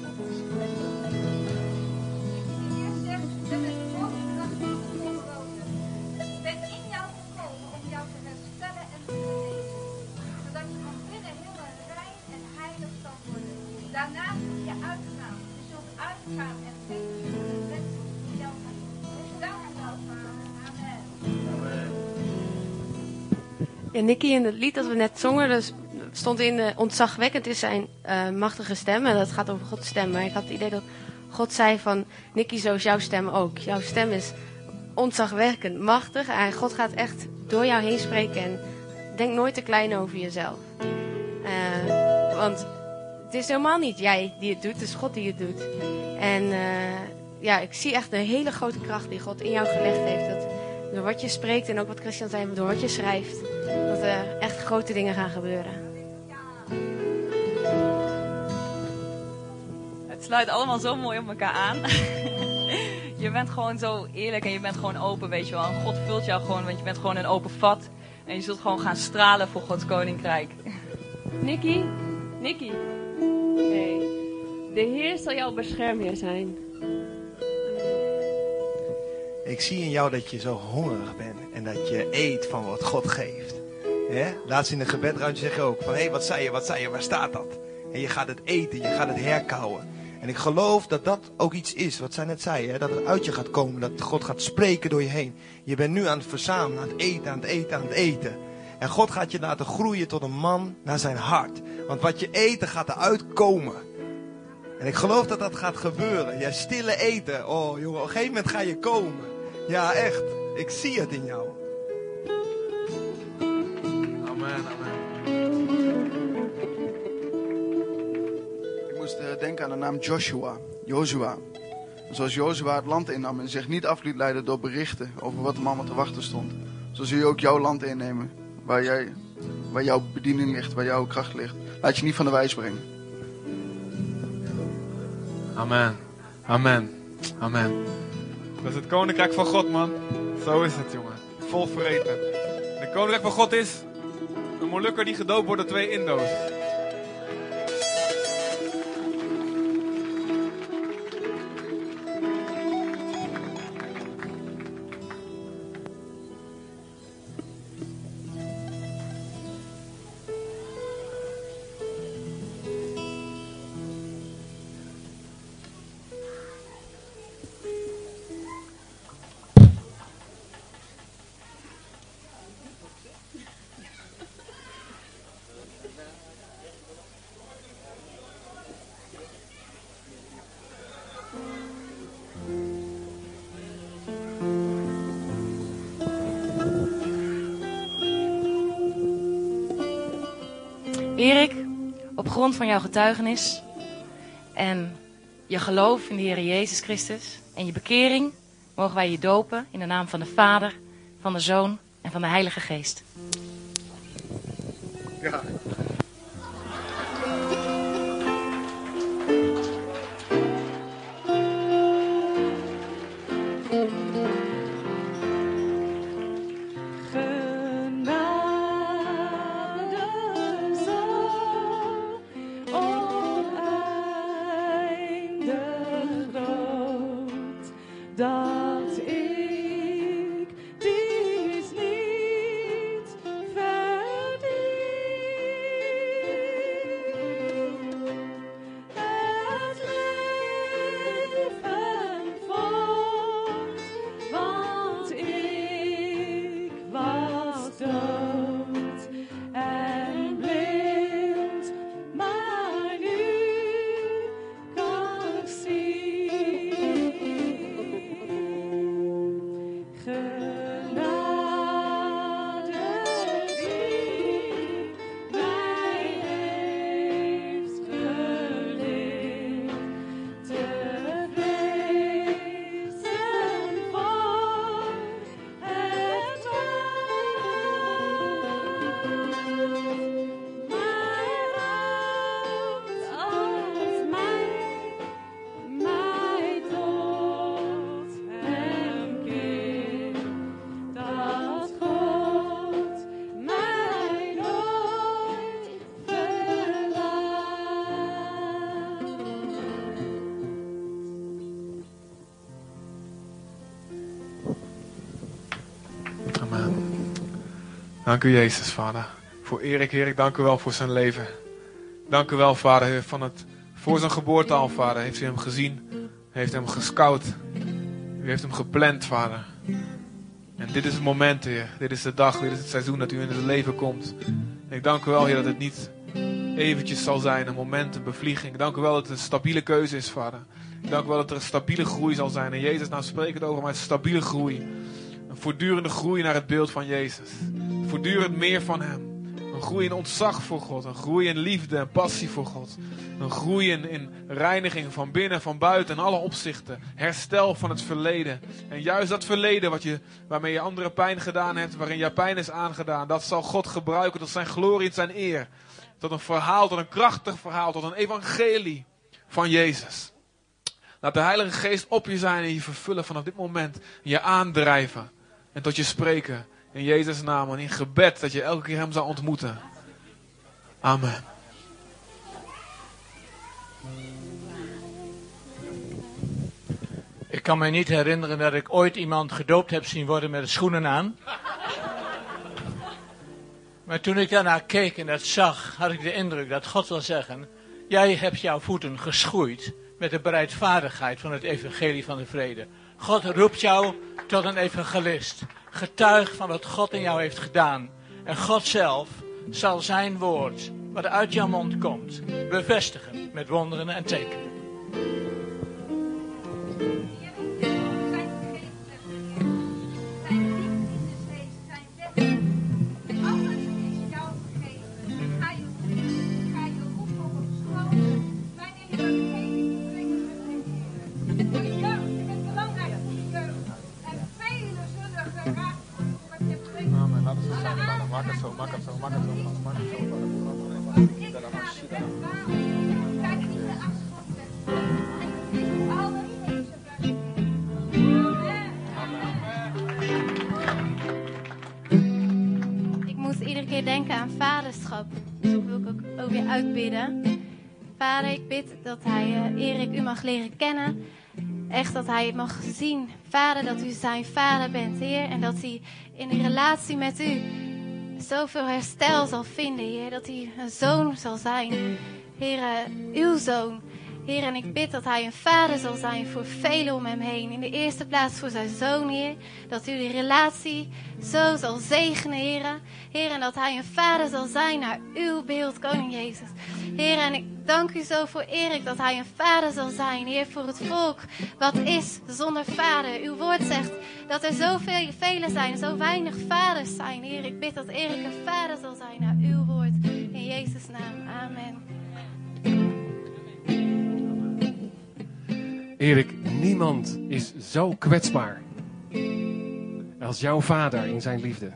Ja, 23.94 24.00
Nicky, 24.00 24.26
in 24.26 24.44
het 24.44 24.54
lied 24.54 24.74
dat 24.74 24.86
we 24.86 24.94
net 24.94 25.18
zongen, 25.18 25.62
stond 26.12 26.40
in 26.40 26.58
eh, 26.58 26.78
ontzagwekkend 26.78 27.46
is 27.46 27.58
zijn 27.58 27.86
eh, 28.02 28.30
machtige 28.30 28.74
stem. 28.74 29.06
En 29.06 29.16
dat 29.16 29.30
gaat 29.30 29.50
over 29.50 29.66
Gods 29.66 29.88
stem. 29.88 30.10
Maar 30.10 30.24
ik 30.24 30.32
had 30.32 30.42
het 30.42 30.52
idee 30.52 30.70
dat 30.70 30.82
God 31.30 31.52
zei 31.52 31.78
van, 31.78 32.04
Nicky, 32.32 32.58
zo 32.58 32.74
is 32.74 32.82
jouw 32.82 32.98
stem 32.98 33.28
ook. 33.28 33.58
Jouw 33.58 33.80
stem 33.80 34.10
is 34.10 34.32
ontzagwekkend, 34.94 35.78
machtig. 35.78 36.28
En 36.28 36.52
God 36.52 36.72
gaat 36.72 36.92
echt 36.92 37.26
door 37.46 37.66
jou 37.66 37.82
heen 37.82 37.98
spreken. 37.98 38.42
En 38.42 38.60
denk 39.16 39.32
nooit 39.32 39.54
te 39.54 39.62
klein 39.62 39.96
over 39.96 40.16
jezelf. 40.16 40.58
Eh, 41.44 42.36
want 42.36 42.66
het 43.24 43.34
is 43.34 43.48
helemaal 43.48 43.78
niet 43.78 43.98
jij 43.98 44.34
die 44.40 44.52
het 44.52 44.62
doet, 44.62 44.72
het 44.72 44.82
is 44.82 44.94
God 44.94 45.14
die 45.14 45.26
het 45.26 45.38
doet. 45.38 45.62
En 46.18 46.42
ja, 47.40 47.58
ik 47.58 47.74
zie 47.74 47.94
echt 47.94 48.12
een 48.12 48.26
hele 48.26 48.50
grote 48.50 48.80
kracht 48.80 49.08
die 49.08 49.20
God 49.20 49.40
in 49.40 49.50
jou 49.50 49.66
gelegd 49.66 50.04
heeft. 50.04 50.28
Dat 50.28 50.46
door 50.94 51.02
wat 51.02 51.20
je 51.20 51.28
spreekt 51.28 51.68
en 51.68 51.80
ook 51.80 51.88
wat 51.88 52.00
Christian 52.00 52.28
zei, 52.28 52.54
door 52.54 52.66
wat 52.66 52.80
je 52.80 52.88
schrijft, 52.88 53.36
dat 53.66 54.02
er 54.02 54.38
echt 54.38 54.58
grote 54.64 54.92
dingen 54.92 55.14
gaan 55.14 55.30
gebeuren. 55.30 55.72
Het 60.06 60.24
sluit 60.24 60.48
allemaal 60.48 60.78
zo 60.78 60.96
mooi 60.96 61.18
op 61.18 61.28
elkaar 61.28 61.52
aan. 61.52 61.76
je 63.24 63.30
bent 63.32 63.50
gewoon 63.50 63.78
zo 63.78 64.06
eerlijk 64.12 64.44
en 64.44 64.50
je 64.50 64.60
bent 64.60 64.76
gewoon 64.76 64.96
open, 64.96 65.28
weet 65.28 65.48
je 65.48 65.54
wel. 65.54 65.64
En 65.64 65.82
God 65.82 65.94
vult 66.06 66.24
jou 66.24 66.42
gewoon, 66.42 66.64
want 66.64 66.78
je 66.78 66.84
bent 66.84 66.98
gewoon 66.98 67.16
een 67.16 67.26
open 67.26 67.50
vat. 67.50 67.88
En 68.24 68.34
je 68.34 68.40
zult 68.40 68.60
gewoon 68.60 68.80
gaan 68.80 68.96
stralen 68.96 69.48
voor 69.48 69.60
Gods 69.60 69.86
koninkrijk. 69.86 70.50
Nicky, 71.40 71.82
Nicky. 72.40 72.70
Hey. 73.56 73.98
De 74.74 74.80
Heer 74.80 75.18
zal 75.18 75.34
jouw 75.34 75.52
beschermheer 75.52 76.16
zijn. 76.16 76.63
Ik 79.44 79.60
zie 79.60 79.82
in 79.82 79.90
jou 79.90 80.10
dat 80.10 80.30
je 80.30 80.38
zo 80.38 80.52
hongerig 80.54 81.16
bent 81.16 81.38
en 81.52 81.64
dat 81.64 81.88
je 81.88 82.08
eet 82.10 82.46
van 82.46 82.64
wat 82.64 82.84
God 82.84 83.08
geeft. 83.08 83.54
Hè? 84.10 84.34
Laatst 84.46 84.72
in 84.72 84.80
een 84.80 84.86
gebedruimte 84.86 85.40
zeg 85.40 85.54
je 85.54 85.60
ook 85.60 85.82
van, 85.82 85.92
hé, 85.92 86.00
hey, 86.00 86.10
wat 86.10 86.24
zei 86.24 86.42
je, 86.42 86.50
wat 86.50 86.66
zei 86.66 86.82
je, 86.82 86.90
waar 86.90 87.02
staat 87.02 87.32
dat? 87.32 87.58
En 87.92 88.00
je 88.00 88.08
gaat 88.08 88.28
het 88.28 88.40
eten, 88.44 88.78
je 88.78 88.94
gaat 88.94 89.08
het 89.08 89.20
herkauwen. 89.20 89.88
En 90.20 90.28
ik 90.28 90.36
geloof 90.36 90.86
dat 90.86 91.04
dat 91.04 91.30
ook 91.36 91.52
iets 91.52 91.74
is, 91.74 91.98
wat 91.98 92.14
zij 92.14 92.24
net 92.24 92.42
zei, 92.42 92.68
hè? 92.68 92.78
dat 92.78 92.90
het 92.90 93.04
uit 93.04 93.24
je 93.24 93.32
gaat 93.32 93.50
komen, 93.50 93.80
dat 93.80 94.00
God 94.00 94.24
gaat 94.24 94.42
spreken 94.42 94.90
door 94.90 95.02
je 95.02 95.08
heen. 95.08 95.34
Je 95.64 95.76
bent 95.76 95.92
nu 95.92 96.06
aan 96.06 96.18
het 96.18 96.26
verzamelen, 96.26 96.82
aan 96.82 96.88
het 96.88 97.00
eten, 97.00 97.30
aan 97.30 97.40
het 97.40 97.48
eten, 97.48 97.76
aan 97.76 97.82
het 97.82 97.90
eten. 97.90 98.36
En 98.78 98.88
God 98.88 99.10
gaat 99.10 99.32
je 99.32 99.40
laten 99.40 99.66
groeien 99.66 100.08
tot 100.08 100.22
een 100.22 100.36
man 100.36 100.76
naar 100.82 100.98
zijn 100.98 101.16
hart. 101.16 101.60
Want 101.86 102.00
wat 102.00 102.20
je 102.20 102.28
eten 102.30 102.68
gaat 102.68 102.88
eruit 102.88 103.32
komen. 103.32 103.74
En 104.78 104.86
ik 104.86 104.94
geloof 104.94 105.26
dat 105.26 105.38
dat 105.38 105.56
gaat 105.56 105.76
gebeuren. 105.76 106.38
Jij 106.38 106.52
stille 106.52 106.96
eten. 106.96 107.48
Oh 107.48 107.78
jongen, 107.78 107.98
op 107.98 108.04
een 108.04 108.10
gegeven 108.10 108.34
moment 108.34 108.50
ga 108.50 108.60
je 108.60 108.78
komen. 108.78 109.33
Ja, 109.68 109.92
echt. 109.92 110.22
Ik 110.54 110.70
zie 110.70 111.00
het 111.00 111.12
in 111.12 111.24
jou. 111.24 111.48
Amen, 114.28 114.54
amen. 114.54 114.92
Ik 118.88 118.96
moest 118.96 119.18
eh, 119.18 119.38
denken 119.38 119.64
aan 119.64 119.70
de 119.70 119.76
naam 119.76 119.98
Joshua. 119.98 120.58
Joshua. 120.84 121.36
Zoals 122.10 122.34
Joshua 122.34 122.74
het 122.74 122.86
land 122.86 123.10
innam 123.10 123.40
en 123.40 123.48
zich 123.48 123.68
niet 123.68 123.86
af 123.86 124.02
liet 124.02 124.16
leiden 124.16 124.44
door 124.44 124.60
berichten 124.60 125.12
over 125.20 125.42
wat 125.42 125.56
hem 125.56 125.66
allemaal 125.66 125.84
te 125.84 125.94
wachten 125.94 126.22
stond. 126.22 126.52
Zo 126.92 127.04
zul 127.04 127.18
je 127.18 127.26
ook 127.26 127.40
jouw 127.40 127.58
land 127.58 127.84
innemen. 127.84 128.30
Waar, 128.64 128.84
jij, 128.84 129.12
waar 129.72 129.84
jouw 129.84 130.02
bediening 130.14 130.52
ligt, 130.52 130.72
waar 130.72 130.84
jouw 130.84 131.06
kracht 131.06 131.34
ligt. 131.34 131.54
Laat 131.82 131.96
je 131.96 132.04
niet 132.04 132.14
van 132.14 132.24
de 132.24 132.30
wijs 132.30 132.54
brengen. 132.54 132.80
Amen. 135.54 135.96
Amen. 136.46 136.90
Amen. 137.38 137.84
Dat 138.64 138.72
is 138.72 138.78
het 138.78 138.88
koninkrijk 138.88 139.32
van 139.32 139.46
God, 139.46 139.70
man. 139.70 139.92
Zo 140.44 140.62
is 140.62 140.76
het, 140.76 140.92
jongen. 140.92 141.12
Vol 141.38 141.66
vreten. 141.66 142.18
Het 142.80 142.90
koninkrijk 142.92 143.22
van 143.22 143.30
God 143.30 143.52
is 143.52 143.82
een 144.60 144.68
Molukker 144.68 145.04
die 145.04 145.14
gedoopt 145.14 145.46
wordt 145.46 145.62
door 145.62 145.70
twee 145.70 145.90
Indo's. 145.90 146.53
Grond 192.44 192.58
van 192.58 192.66
jouw 192.72 192.80
getuigenis 192.80 193.62
en 194.54 194.96
je 195.46 195.58
geloof 195.58 196.08
in 196.08 196.16
de 196.16 196.22
Heer 196.22 196.40
Jezus 196.40 196.80
Christus 196.80 197.40
en 197.54 197.66
je 197.66 197.72
bekering, 197.72 198.32
mogen 198.74 198.94
wij 198.94 199.10
je 199.10 199.18
dopen 199.18 199.66
in 199.70 199.78
de 199.78 199.84
naam 199.84 200.08
van 200.08 200.20
de 200.20 200.26
Vader, 200.26 200.74
van 201.20 201.32
de 201.32 201.38
Zoon 201.38 201.78
en 202.00 202.10
van 202.10 202.20
de 202.20 202.26
Heilige 202.26 202.60
Geest. 202.60 203.02
Ja. 205.20 205.42
Dank 308.14 308.26
u, 308.26 308.32
Jezus, 308.32 308.70
Vader. 308.70 309.06
Voor 309.42 309.60
Erik, 309.60 309.90
Heer, 309.90 310.06
ik 310.06 310.16
dank 310.16 310.36
u 310.36 310.42
wel 310.42 310.58
voor 310.58 310.72
zijn 310.72 310.92
leven. 310.92 311.26
Dank 312.08 312.30
u 312.30 312.36
wel, 312.36 312.54
Vader, 312.54 313.02
van 313.02 313.20
het, 313.20 313.44
voor 313.74 313.98
zijn 313.98 314.10
geboorte 314.10 314.52
al, 314.52 314.68
Vader. 314.68 315.02
Heeft 315.02 315.20
u 315.20 315.24
hem 315.24 315.36
gezien, 315.36 315.88
heeft 316.30 316.52
hem 316.52 316.66
gescout. 316.66 317.24
U 318.22 318.28
heeft 318.28 318.42
hem 318.42 318.52
gepland, 318.52 319.04
Vader. 319.04 319.44
En 320.56 320.68
dit 320.72 320.84
is 320.84 320.92
het 320.94 321.02
moment, 321.02 321.44
Heer. 321.44 321.68
Dit 321.78 321.90
is 321.90 322.02
de 322.02 322.14
dag, 322.14 322.38
dit 322.38 322.52
is 322.52 322.58
het 322.58 322.68
seizoen 322.68 322.98
dat 322.98 323.12
u 323.12 323.20
in 323.20 323.28
het 323.28 323.44
leven 323.44 323.74
komt. 323.74 324.14
En 324.68 324.76
ik 324.76 324.82
dank 324.82 325.04
u 325.04 325.10
wel, 325.10 325.24
Heer, 325.24 325.34
dat 325.34 325.44
het 325.44 325.58
niet 325.58 325.90
eventjes 326.56 327.04
zal 327.04 327.18
zijn, 327.18 327.46
een 327.46 327.54
moment, 327.54 327.96
een 327.96 328.04
bevlieging. 328.04 328.56
Dank 328.56 328.76
u 328.76 328.80
wel 328.80 328.94
dat 328.94 329.02
het 329.02 329.10
een 329.10 329.24
stabiele 329.24 329.60
keuze 329.60 329.96
is, 329.96 330.10
Vader. 330.10 330.40
Ik 330.82 330.90
dank 330.90 331.04
u 331.04 331.08
wel 331.08 331.16
dat 331.16 331.30
er 331.30 331.36
een 331.36 331.42
stabiele 331.42 331.84
groei 331.84 332.14
zal 332.14 332.28
zijn. 332.28 332.52
En 332.52 332.60
Jezus, 332.60 332.88
nou 332.88 333.02
spreek 333.02 333.34
het 333.34 333.42
over, 333.42 333.62
maar 333.62 333.70
een 333.70 333.76
stabiele 333.76 334.20
groei. 334.20 334.56
Een 335.28 335.36
voortdurende 335.36 335.88
groei 335.88 336.22
naar 336.22 336.34
het 336.34 336.46
beeld 336.46 336.70
van 336.70 336.86
Jezus. 336.86 337.28
Voortdurend 337.94 338.36
meer 338.36 338.62
van 338.62 338.80
Hem. 338.80 339.32
Een 339.54 339.62
groei 339.62 339.84
in 339.84 339.92
ontzag 339.92 340.42
voor 340.42 340.60
God. 340.60 340.84
Een 340.84 340.94
groei 340.94 341.28
in 341.28 341.38
liefde 341.38 341.78
en 341.78 341.90
passie 341.90 342.30
voor 342.30 342.46
God. 342.46 342.76
Een 343.18 343.30
groei 343.30 343.70
in, 343.70 343.88
in 343.88 344.10
reiniging 344.28 344.92
van 344.92 345.10
binnen, 345.10 345.40
van 345.40 345.58
buiten, 345.58 345.96
in 345.96 346.02
alle 346.02 346.16
opzichten. 346.16 346.82
Herstel 346.94 347.54
van 347.54 347.70
het 347.70 347.82
verleden. 347.82 348.40
En 348.68 348.82
juist 348.82 349.08
dat 349.08 349.24
verleden 349.24 349.70
wat 349.70 349.82
je, 349.82 350.00
waarmee 350.28 350.52
je 350.52 350.60
andere 350.60 350.90
pijn 350.90 351.20
gedaan 351.20 351.56
hebt, 351.56 351.76
waarin 351.76 351.98
je 351.98 352.12
pijn 352.12 352.36
is 352.36 352.50
aangedaan, 352.50 353.08
dat 353.08 353.22
zal 353.22 353.42
God 353.42 353.66
gebruiken 353.66 354.20
tot 354.20 354.28
zijn 354.28 354.46
glorie 354.46 354.88
en 354.88 354.94
zijn 354.94 355.16
eer. 355.16 355.48
Tot 355.98 356.10
een 356.10 356.18
verhaal, 356.18 356.68
tot 356.68 356.78
een 356.78 356.88
krachtig 356.88 357.38
verhaal, 357.38 357.72
tot 357.72 357.82
een 357.82 357.94
evangelie 357.94 358.84
van 359.28 359.50
Jezus. 359.50 360.12
Laat 361.00 361.14
de 361.14 361.20
Heilige 361.20 361.58
Geest 361.58 361.86
op 361.88 362.06
je 362.06 362.18
zijn 362.18 362.44
en 362.44 362.54
je 362.54 362.60
vervullen 362.60 363.04
vanaf 363.04 363.22
dit 363.22 363.36
moment. 363.36 363.78
Je 364.02 364.20
aandrijven 364.20 365.10
en 365.52 365.62
tot 365.62 365.76
je 365.76 365.84
spreken. 365.84 366.46
In 366.74 366.84
Jezus' 366.84 367.22
naam 367.22 367.50
en 367.52 367.58
in 367.58 367.68
gebed 367.68 368.20
dat 368.20 368.32
je 368.32 368.42
elke 368.42 368.62
keer 368.66 368.76
Hem 368.76 368.92
zal 368.92 369.06
ontmoeten. 369.06 369.58
Amen. 370.80 371.24
Ik 377.28 377.42
kan 377.42 377.58
me 377.58 377.68
niet 377.68 377.88
herinneren 377.88 378.38
dat 378.38 378.54
ik 378.54 378.74
ooit 378.74 378.96
iemand 378.96 379.32
gedoopt 379.32 379.70
heb 379.70 379.84
zien 379.84 380.06
worden 380.06 380.30
met 380.30 380.40
de 380.40 380.46
schoenen 380.46 380.86
aan. 380.86 381.18
Maar 383.84 384.00
toen 384.00 384.18
ik 384.18 384.30
daarnaar 384.30 384.62
keek 384.62 384.98
en 384.98 385.06
dat 385.06 385.22
zag, 385.22 385.76
had 385.76 385.90
ik 385.90 386.02
de 386.02 386.12
indruk 386.12 386.48
dat 386.48 386.66
God 386.66 386.88
wil 386.88 387.00
zeggen: 387.00 387.48
Jij 387.88 388.14
hebt 388.14 388.40
jouw 388.40 388.60
voeten 388.60 388.98
geschoeid 388.98 389.72
met 389.98 390.10
de 390.10 390.20
bereidvaardigheid 390.20 391.20
van 391.20 391.32
het 391.32 391.42
evangelie 391.42 392.04
van 392.04 392.18
de 392.18 392.26
vrede. 392.26 392.66
God 392.96 393.24
roept 393.24 393.60
jou 393.60 393.94
tot 394.26 394.44
een 394.44 394.56
evangelist. 394.56 395.42
Getuig 395.74 396.34
van 396.34 396.48
wat 396.48 396.64
God 396.64 396.92
in 396.92 397.00
jou 397.00 397.20
heeft 397.20 397.38
gedaan. 397.38 397.90
En 398.24 398.36
God 398.36 398.66
zelf 398.66 399.08
zal 399.50 399.80
zijn 399.80 400.18
woord, 400.18 400.70
wat 400.92 401.06
uit 401.06 401.32
jouw 401.32 401.48
mond 401.48 401.78
komt, 401.78 402.22
bevestigen 402.50 403.30
met 403.32 403.48
wonderen 403.48 403.88
en 403.88 404.04
tekenen. 404.04 404.52
Ik 428.14 428.22
moest 443.16 443.40
iedere 443.40 443.66
keer 443.66 443.84
denken 443.84 444.14
aan 444.14 444.30
vaderschap. 444.38 445.06
Dus 445.40 445.52
dat 445.52 445.62
wil 445.62 445.78
ik 445.78 445.88
ook, 445.88 446.00
ook 446.20 446.30
weer 446.30 446.46
uitbidden. 446.46 447.22
Vader, 447.98 448.30
ik 448.30 448.48
bid 448.48 448.66
dat 448.82 449.04
hij 449.04 449.24
eh, 449.24 449.66
Erik 449.66 449.98
u 449.98 450.02
mag 450.02 450.22
leren 450.22 450.56
kennen. 450.56 451.04
Echt 451.68 451.92
dat 451.92 452.06
hij 452.06 452.32
mag 452.32 452.60
zien. 452.62 453.08
Vader, 453.28 453.64
dat 453.64 453.82
u 453.82 453.90
zijn 453.90 454.24
vader 454.24 454.70
bent, 454.70 454.98
Heer. 454.98 455.30
En 455.30 455.40
dat 455.40 455.60
hij 455.60 455.80
in 456.16 456.30
een 456.30 456.42
relatie 456.42 456.96
met 456.96 457.20
u 457.20 457.40
zoveel 458.18 458.66
herstel 458.66 459.26
zal 459.26 459.44
vinden, 459.44 459.84
Heer. 459.84 460.10
Dat 460.10 460.26
hij 460.26 460.52
een 460.58 460.70
zoon 460.70 461.16
zal 461.16 461.36
zijn. 461.36 461.96
Heer, 462.38 462.60
uw 463.12 463.38
zoon. 463.38 463.80
Heer, 464.26 464.42
en 464.42 464.54
ik 464.54 464.72
bid 464.72 464.90
dat 464.90 465.04
hij 465.04 465.24
een 465.24 465.32
vader 465.32 465.78
zal 465.78 465.94
zijn 465.94 466.26
voor 466.26 466.44
velen 466.44 466.94
om 466.94 467.06
hem 467.06 467.20
heen. 467.20 467.50
In 467.50 467.60
de 467.60 467.70
eerste 467.70 468.06
plaats 468.06 468.38
voor 468.38 468.50
zijn 468.50 468.68
zoon, 468.68 469.08
Heer. 469.08 469.34
Dat 469.68 469.88
u 469.88 469.98
die 469.98 470.12
relatie 470.12 470.88
zo 471.22 471.56
zal 471.56 471.76
zegenen, 471.76 472.38
Heer. 472.38 472.80
Heer, 473.10 473.30
en 473.30 473.40
dat 473.40 473.54
hij 473.54 473.76
een 473.76 473.84
vader 473.84 474.28
zal 474.28 474.46
zijn 474.46 474.80
naar 474.80 474.98
uw 475.14 475.44
beeld, 475.44 475.78
Koning 475.78 476.12
Jezus. 476.12 476.48
Heer, 476.96 477.18
en 477.18 477.34
ik 477.34 477.44
dank 477.66 477.94
u 477.94 478.02
zo 478.02 478.24
voor 478.24 478.44
Erik 478.48 478.84
dat 478.84 478.98
hij 478.98 479.18
een 479.18 479.26
vader 479.34 479.72
zal 479.72 479.88
zijn, 479.88 480.26
Heer, 480.26 480.46
voor 480.46 480.66
het 480.66 480.80
volk. 480.82 481.18
Wat 481.58 481.74
is 481.74 482.18
zonder 482.26 482.64
vader? 482.64 483.20
Uw 483.20 483.36
woord 483.36 483.62
zegt 483.62 483.92
dat 484.28 484.44
er 484.44 484.52
zoveel 484.52 485.08
velen 485.18 485.50
zijn, 485.50 485.78
zo 485.78 485.96
weinig 485.96 486.34
vaders 486.48 486.96
zijn. 486.96 487.22
Heer, 487.22 487.44
ik 487.44 487.60
bid 487.60 487.74
dat 487.74 487.88
Erik 487.88 488.24
een 488.24 488.44
vader 488.44 488.76
zal 488.76 488.94
zijn 488.94 489.20
naar 489.20 489.36
uw 489.40 489.53
Erik, 495.98 496.32
niemand 496.60 497.18
is 497.28 497.52
zo 497.70 497.94
kwetsbaar 497.98 498.62
als 500.20 500.40
jouw 500.40 500.60
vader 500.60 501.06
in 501.06 501.20
zijn 501.20 501.40
liefde. 501.40 501.72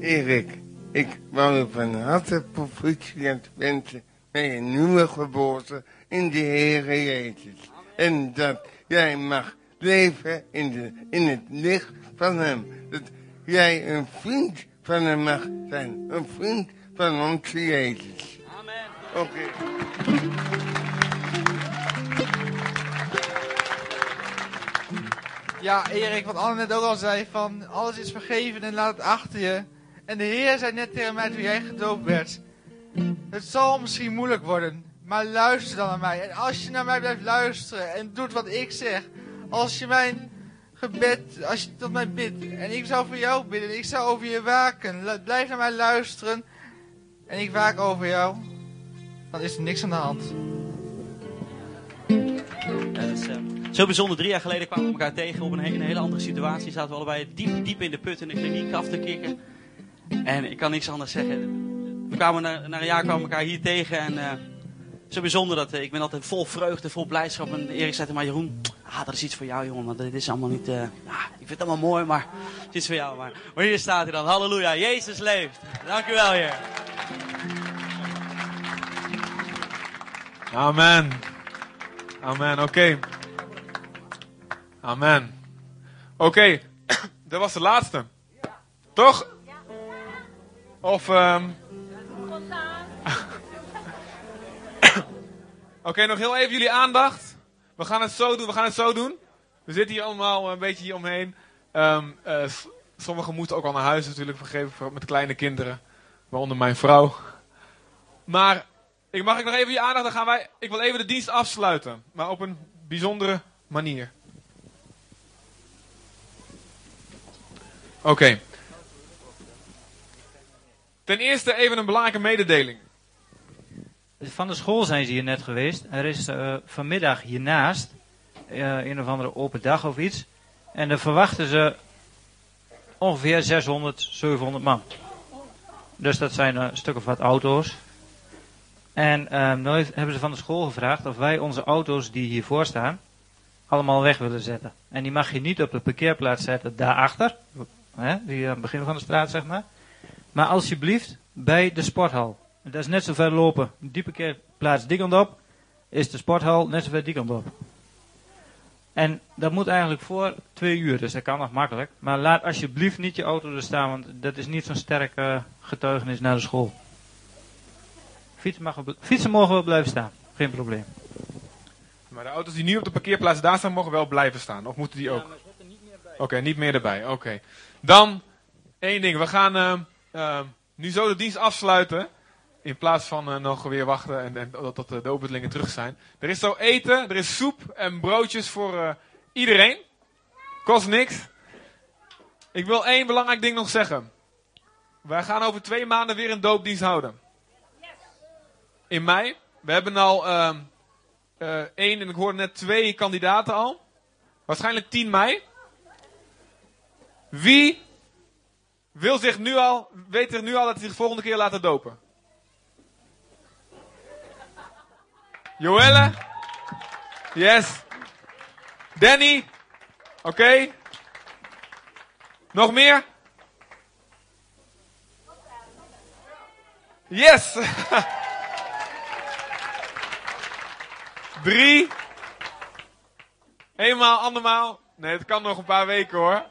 Erik, 0.00 0.58
ik 0.92 1.18
wou 1.30 1.56
je 1.56 1.66
van 1.70 1.94
harte 1.94 2.44
proficiat 2.52 3.48
wensen 3.54 4.02
met 4.32 4.44
je 4.44 4.60
nieuwe 4.60 5.08
geboorte 5.08 5.82
in 6.08 6.30
de 6.30 6.38
Heere 6.38 7.04
Jezus. 7.04 7.70
En 7.96 8.34
dat 8.34 8.60
jij 8.86 9.16
mag 9.16 9.56
leven 9.78 10.44
in, 10.50 10.72
de, 10.72 10.92
in 11.10 11.26
het 11.26 11.42
licht 11.48 11.92
van 12.16 12.38
hem. 12.38 12.66
Dat 12.90 13.02
jij 13.44 13.96
een 13.96 14.06
vriend 14.06 14.66
van 14.82 15.02
hem 15.02 15.22
mag 15.22 15.48
zijn. 15.70 16.04
Een 16.08 16.26
vriend 16.36 16.70
van 16.96 17.20
onze 17.20 17.66
Jezus. 17.66 18.38
Amen. 18.58 18.84
Oké. 19.14 19.40
Ja, 25.60 25.90
Erik, 25.90 26.26
wat 26.26 26.36
Anne 26.36 26.54
net 26.54 26.72
ook 26.72 26.82
al 26.82 26.96
zei, 26.96 27.26
van 27.30 27.68
alles 27.68 27.98
is 27.98 28.12
vergeven 28.12 28.62
en 28.62 28.74
laat 28.74 28.96
het 28.96 29.06
achter 29.06 29.40
je. 29.40 29.64
En 30.04 30.18
de 30.18 30.24
Heer 30.24 30.58
zei 30.58 30.72
net 30.72 30.92
tegen 30.92 31.14
mij 31.14 31.30
toen 31.30 31.42
jij 31.42 31.60
gedoopt 31.60 32.04
werd. 32.04 32.40
Het 33.30 33.44
zal 33.44 33.78
misschien 33.78 34.14
moeilijk 34.14 34.44
worden, 34.44 34.84
maar 35.04 35.24
luister 35.24 35.76
dan 35.76 35.88
naar 35.88 35.98
mij. 35.98 36.20
En 36.20 36.36
als 36.36 36.64
je 36.64 36.70
naar 36.70 36.84
mij 36.84 37.00
blijft 37.00 37.22
luisteren 37.22 37.94
en 37.94 38.10
doet 38.14 38.32
wat 38.32 38.46
ik 38.46 38.72
zeg. 38.72 39.02
Als 39.48 39.78
je 39.78 39.86
mijn 39.86 40.30
gebed, 40.74 41.44
als 41.44 41.62
je 41.62 41.76
tot 41.76 41.92
mij 41.92 42.10
bidt. 42.10 42.44
En 42.52 42.76
ik 42.76 42.86
zou 42.86 43.06
voor 43.06 43.18
jou 43.18 43.44
bidden, 43.44 43.76
ik 43.76 43.84
zou 43.84 44.08
over 44.08 44.26
je 44.26 44.42
waken. 44.42 45.22
Blijf 45.24 45.48
naar 45.48 45.58
mij 45.58 45.72
luisteren. 45.72 46.44
En 47.26 47.40
ik 47.40 47.50
waak 47.50 47.80
over 47.80 48.06
jou. 48.06 48.36
Dan 49.30 49.40
is 49.40 49.56
er 49.56 49.62
niks 49.62 49.82
aan 49.82 49.90
de 49.90 49.96
hand. 49.96 50.34
Eh, 52.94 53.36
zo 53.70 53.86
bijzonder. 53.86 54.16
Drie 54.16 54.28
jaar 54.28 54.40
geleden 54.40 54.66
kwamen 54.66 54.86
we 54.86 54.92
elkaar 54.92 55.14
tegen 55.14 55.42
op 55.42 55.52
een, 55.52 55.64
een 55.64 55.80
hele 55.80 55.98
andere 55.98 56.22
situatie. 56.22 56.72
Zaten 56.72 56.90
we 56.90 56.96
allebei 56.96 57.28
diep, 57.34 57.64
diep 57.64 57.82
in 57.82 57.90
de 57.90 57.98
put 57.98 58.20
in 58.20 58.28
de 58.28 58.34
kliniek 58.34 58.74
af 58.74 58.88
te 58.88 58.98
kicken. 58.98 59.38
En 60.24 60.50
ik 60.50 60.56
kan 60.56 60.70
niks 60.70 60.88
anders 60.88 61.10
zeggen. 61.10 61.62
We 62.10 62.16
kwamen 62.16 62.42
na, 62.42 62.66
na 62.66 62.80
een 62.80 62.86
jaar 62.86 63.02
kwamen 63.02 63.22
we 63.22 63.30
elkaar 63.30 63.44
hier 63.44 63.60
tegen. 63.60 63.98
En 63.98 64.18
eh, 64.18 64.32
zo 65.08 65.20
bijzonder 65.20 65.56
dat 65.56 65.72
eh, 65.72 65.82
ik 65.82 65.90
ben 65.90 66.00
altijd 66.00 66.24
vol 66.24 66.44
vreugde, 66.44 66.90
vol 66.90 67.06
blijdschap. 67.06 67.52
En 67.52 67.68
Erik 67.68 67.94
zei 67.94 68.08
tegen 68.08 68.24
Jeroen, 68.24 68.60
ah, 68.82 69.04
dat 69.04 69.14
is 69.14 69.22
iets 69.22 69.34
voor 69.34 69.46
jou 69.46 69.66
jongen. 69.66 69.84
Want 69.84 69.98
dit 69.98 70.14
is 70.14 70.28
allemaal 70.28 70.48
niet, 70.48 70.66
ja, 70.66 70.90
ik 71.38 71.46
vind 71.46 71.48
het 71.48 71.60
allemaal 71.60 71.88
mooi, 71.88 72.04
maar 72.04 72.26
het 72.58 72.68
is 72.68 72.74
iets 72.74 72.86
voor 72.86 72.94
jou. 72.94 73.16
Maar, 73.16 73.32
maar 73.54 73.64
hier 73.64 73.78
staat 73.78 74.02
hij 74.02 74.12
dan, 74.12 74.26
halleluja, 74.26 74.76
Jezus 74.76 75.18
leeft. 75.18 75.58
Dank 75.86 76.06
u 76.06 76.12
wel, 76.12 76.30
Heer. 76.30 76.83
Amen. 80.54 81.10
Amen, 82.20 82.58
oké. 82.58 82.98
Amen. 84.80 85.40
Oké, 86.16 86.60
dat 87.28 87.40
was 87.40 87.52
de 87.52 87.60
laatste. 87.60 88.04
Toch? 88.92 89.26
Of, 90.80 91.08
ehm 91.08 91.44
Oké, 95.82 96.06
nog 96.06 96.18
heel 96.18 96.36
even 96.36 96.52
jullie 96.52 96.70
aandacht. 96.70 97.36
We 97.74 97.84
gaan 97.84 98.00
het 98.00 98.10
zo 98.10 98.36
doen, 98.36 98.46
we 98.46 98.52
gaan 98.52 98.64
het 98.64 98.74
zo 98.74 98.92
doen. 98.92 99.14
We 99.64 99.72
zitten 99.72 99.94
hier 99.94 100.04
allemaal 100.04 100.50
een 100.50 100.58
beetje 100.58 100.84
hier 100.84 100.94
omheen. 100.94 101.34
Ehm, 101.72 102.10
eh, 102.22 102.44
sommigen 102.96 103.34
moeten 103.34 103.56
ook 103.56 103.64
al 103.64 103.72
naar 103.72 103.82
huis 103.82 104.06
natuurlijk, 104.06 104.38
vergeven 104.38 104.92
met 104.92 105.04
kleine 105.04 105.34
kinderen. 105.34 105.80
Waaronder 106.28 106.56
mijn 106.56 106.76
vrouw. 106.76 107.14
Maar 108.24 108.66
ik 109.14 109.24
mag 109.24 109.38
ik 109.38 109.44
nog 109.44 109.54
even 109.54 109.72
je 109.72 109.80
aandacht, 109.80 110.04
dan 110.04 110.12
gaan 110.12 110.26
wij. 110.26 110.48
Ik 110.58 110.70
wil 110.70 110.80
even 110.80 110.98
de 110.98 111.04
dienst 111.04 111.28
afsluiten, 111.28 112.02
maar 112.12 112.30
op 112.30 112.40
een 112.40 112.58
bijzondere 112.88 113.40
manier. 113.66 114.12
Oké. 118.00 118.40
Ten 121.04 121.18
eerste 121.18 121.54
even 121.54 121.78
een 121.78 121.84
belangrijke 121.84 122.18
mededeling. 122.18 122.78
Van 124.20 124.46
de 124.46 124.54
school 124.54 124.84
zijn 124.84 125.04
ze 125.04 125.12
hier 125.12 125.22
net 125.22 125.42
geweest. 125.42 125.84
Er 125.90 126.04
is 126.04 126.28
eh, 126.28 126.56
vanmiddag 126.64 127.22
hiernaast 127.22 127.94
eh, 128.48 128.84
een 128.84 129.00
of 129.00 129.06
andere 129.06 129.34
open 129.36 129.62
dag 129.62 129.84
of 129.86 129.98
iets. 129.98 130.24
En 130.72 130.88
dan 130.88 130.98
verwachten 130.98 131.46
ze 131.46 131.76
ongeveer 132.98 133.42
600, 133.42 134.08
700 134.10 134.64
man. 134.64 134.82
Dus 135.96 136.18
dat 136.18 136.32
zijn 136.32 136.56
eh, 136.56 136.68
een 136.70 136.76
stuk 136.76 136.96
of 136.96 137.04
wat 137.04 137.18
auto's. 137.18 137.76
En 138.94 139.30
ehm, 139.30 139.66
heeft- 139.66 139.94
hebben 139.94 140.14
ze 140.14 140.20
van 140.20 140.30
de 140.30 140.36
school 140.36 140.64
gevraagd 140.64 141.06
of 141.06 141.16
wij 141.16 141.38
onze 141.38 141.64
auto's 141.64 142.10
die 142.10 142.28
hiervoor 142.28 142.66
staan, 142.66 143.00
allemaal 143.66 144.02
weg 144.02 144.18
willen 144.18 144.40
zetten. 144.40 144.72
En 144.88 145.02
die 145.02 145.12
mag 145.12 145.32
je 145.32 145.40
niet 145.40 145.62
op 145.62 145.70
de 145.70 145.80
parkeerplaats 145.80 146.44
zetten 146.44 146.76
daarachter. 146.76 147.36
Hè, 147.96 148.16
die 148.26 148.44
aan 148.44 148.50
het 148.50 148.60
begin 148.60 148.84
van 148.84 148.94
de 148.94 149.00
straat, 149.00 149.30
zeg 149.30 149.44
maar. 149.44 149.62
Maar 150.32 150.46
alsjeblieft 150.46 151.16
bij 151.32 151.72
de 151.72 151.82
sporthal. 151.82 152.38
Dat 152.62 152.74
is 152.74 152.86
net 152.86 153.04
zo 153.04 153.14
ver 153.14 153.30
lopen. 153.30 153.70
Die 153.78 154.02
parkeerplaats 154.02 154.86
die 154.86 154.98
kant 154.98 155.12
op. 155.12 155.38
Is 155.88 156.10
de 156.10 156.16
sporthal 156.16 156.68
net 156.68 156.84
zo 156.84 156.90
ver 156.90 157.04
die 157.04 157.14
kant 157.14 157.30
op. 157.30 157.44
En 158.92 159.20
dat 159.34 159.52
moet 159.52 159.66
eigenlijk 159.66 160.00
voor 160.00 160.34
twee 160.52 160.78
uur, 160.78 160.98
dus 160.98 161.12
dat 161.12 161.22
kan 161.22 161.38
nog 161.38 161.52
makkelijk. 161.52 161.90
Maar 161.98 162.18
laat 162.18 162.42
alsjeblieft 162.42 162.98
niet 162.98 163.16
je 163.16 163.22
auto 163.22 163.54
er 163.54 163.62
staan, 163.62 163.90
want 163.90 164.06
dat 164.12 164.36
is 164.36 164.46
niet 164.46 164.64
zo'n 164.64 164.74
sterke 164.74 165.42
getuigenis 165.60 166.20
naar 166.20 166.34
de 166.34 166.40
school. 166.40 166.72
Fietsen, 168.44 168.62
mag 168.62 168.76
fietsen 169.00 169.30
mogen 169.30 169.52
wel 169.52 169.62
blijven 169.62 169.90
staan, 169.90 170.12
geen 170.36 170.50
probleem. 170.50 170.84
Maar 172.08 172.24
de 172.24 172.30
auto's 172.30 172.54
die 172.54 172.64
nu 172.64 172.76
op 172.76 172.84
de 172.84 172.90
parkeerplaats 172.90 173.40
daar 173.40 173.58
staan, 173.58 173.72
mogen 173.72 173.90
wel 173.90 174.06
blijven 174.06 174.40
staan. 174.40 174.66
Of 174.66 174.76
moeten 174.76 174.98
die 174.98 175.10
ook? 175.10 175.24
Oké, 176.18 176.40
niet 176.40 176.56
meer 176.56 176.74
erbij. 176.74 177.06
Oké. 177.06 177.40
Dan 177.80 178.22
één 178.78 179.00
ding. 179.00 179.18
We 179.18 179.26
gaan 179.26 179.56
ehm, 179.56 179.80
ehm, 180.10 180.44
nu 180.74 180.90
zo 180.90 181.08
de 181.08 181.16
dienst 181.16 181.36
afsluiten. 181.36 182.08
In 182.62 182.76
plaats 182.76 183.06
van 183.06 183.30
eh, 183.30 183.36
nog 183.36 183.62
weer 183.62 183.84
wachten 183.84 184.20
en, 184.20 184.36
en 184.36 184.50
tot, 184.50 184.74
tot 184.74 184.88
de 184.88 185.00
doopelingen 185.00 185.50
terug 185.50 185.68
zijn. 185.68 185.96
Er 186.18 186.28
is 186.28 186.38
zo 186.38 186.54
eten, 186.58 187.08
er 187.08 187.16
is 187.16 187.36
soep 187.36 187.68
en 187.74 188.00
broodjes 188.00 188.48
voor 188.48 188.78
eh, 188.78 188.94
iedereen. 189.32 189.78
Kost 190.64 190.88
niks. 190.88 191.28
Ik 192.52 192.66
wil 192.66 192.86
één 192.86 193.06
belangrijk 193.06 193.42
ding 193.42 193.54
nog 193.54 193.68
zeggen. 193.68 194.12
Wij 195.00 195.22
gaan 195.22 195.42
over 195.42 195.62
twee 195.62 195.86
maanden 195.86 196.16
weer 196.16 196.30
een 196.30 196.40
doopdienst 196.40 196.82
houden. 196.82 197.22
In 198.88 199.04
mei. 199.04 199.36
We 199.60 199.72
hebben 199.72 199.96
al 199.96 200.26
eh, 201.44 201.60
één 201.74 202.00
en 202.00 202.08
ik 202.08 202.14
hoorde 202.14 202.38
net 202.38 202.54
twee 202.54 202.92
kandidaten 202.92 203.54
al. 203.54 203.80
Waarschijnlijk 204.44 204.90
10 204.90 205.10
mei. 205.10 205.42
Wie 207.28 207.82
wil 208.92 209.18
zich 209.18 209.38
nu 209.38 209.56
al, 209.56 209.90
weet 210.08 210.34
er 210.34 210.42
nu 210.42 210.54
al 210.54 210.64
dat 210.64 210.74
hij 210.76 210.86
zich 210.86 210.96
volgende 210.96 211.22
keer 211.22 211.36
laten 211.36 211.62
dopen? 211.62 211.98
Joelle? 215.58 216.12
Yes. 217.34 217.82
Danny? 218.94 219.44
Oké. 220.22 220.68
Nog 222.52 222.72
meer? 222.72 223.04
Yes! 227.08 227.56
Drie. 231.44 231.88
Eenmaal, 233.76 234.18
andermaal. 234.18 234.80
Nee, 234.96 235.12
het 235.12 235.24
kan 235.24 235.42
nog 235.42 235.58
een 235.58 235.64
paar 235.64 235.86
weken 235.86 236.18
hoor. 236.18 236.44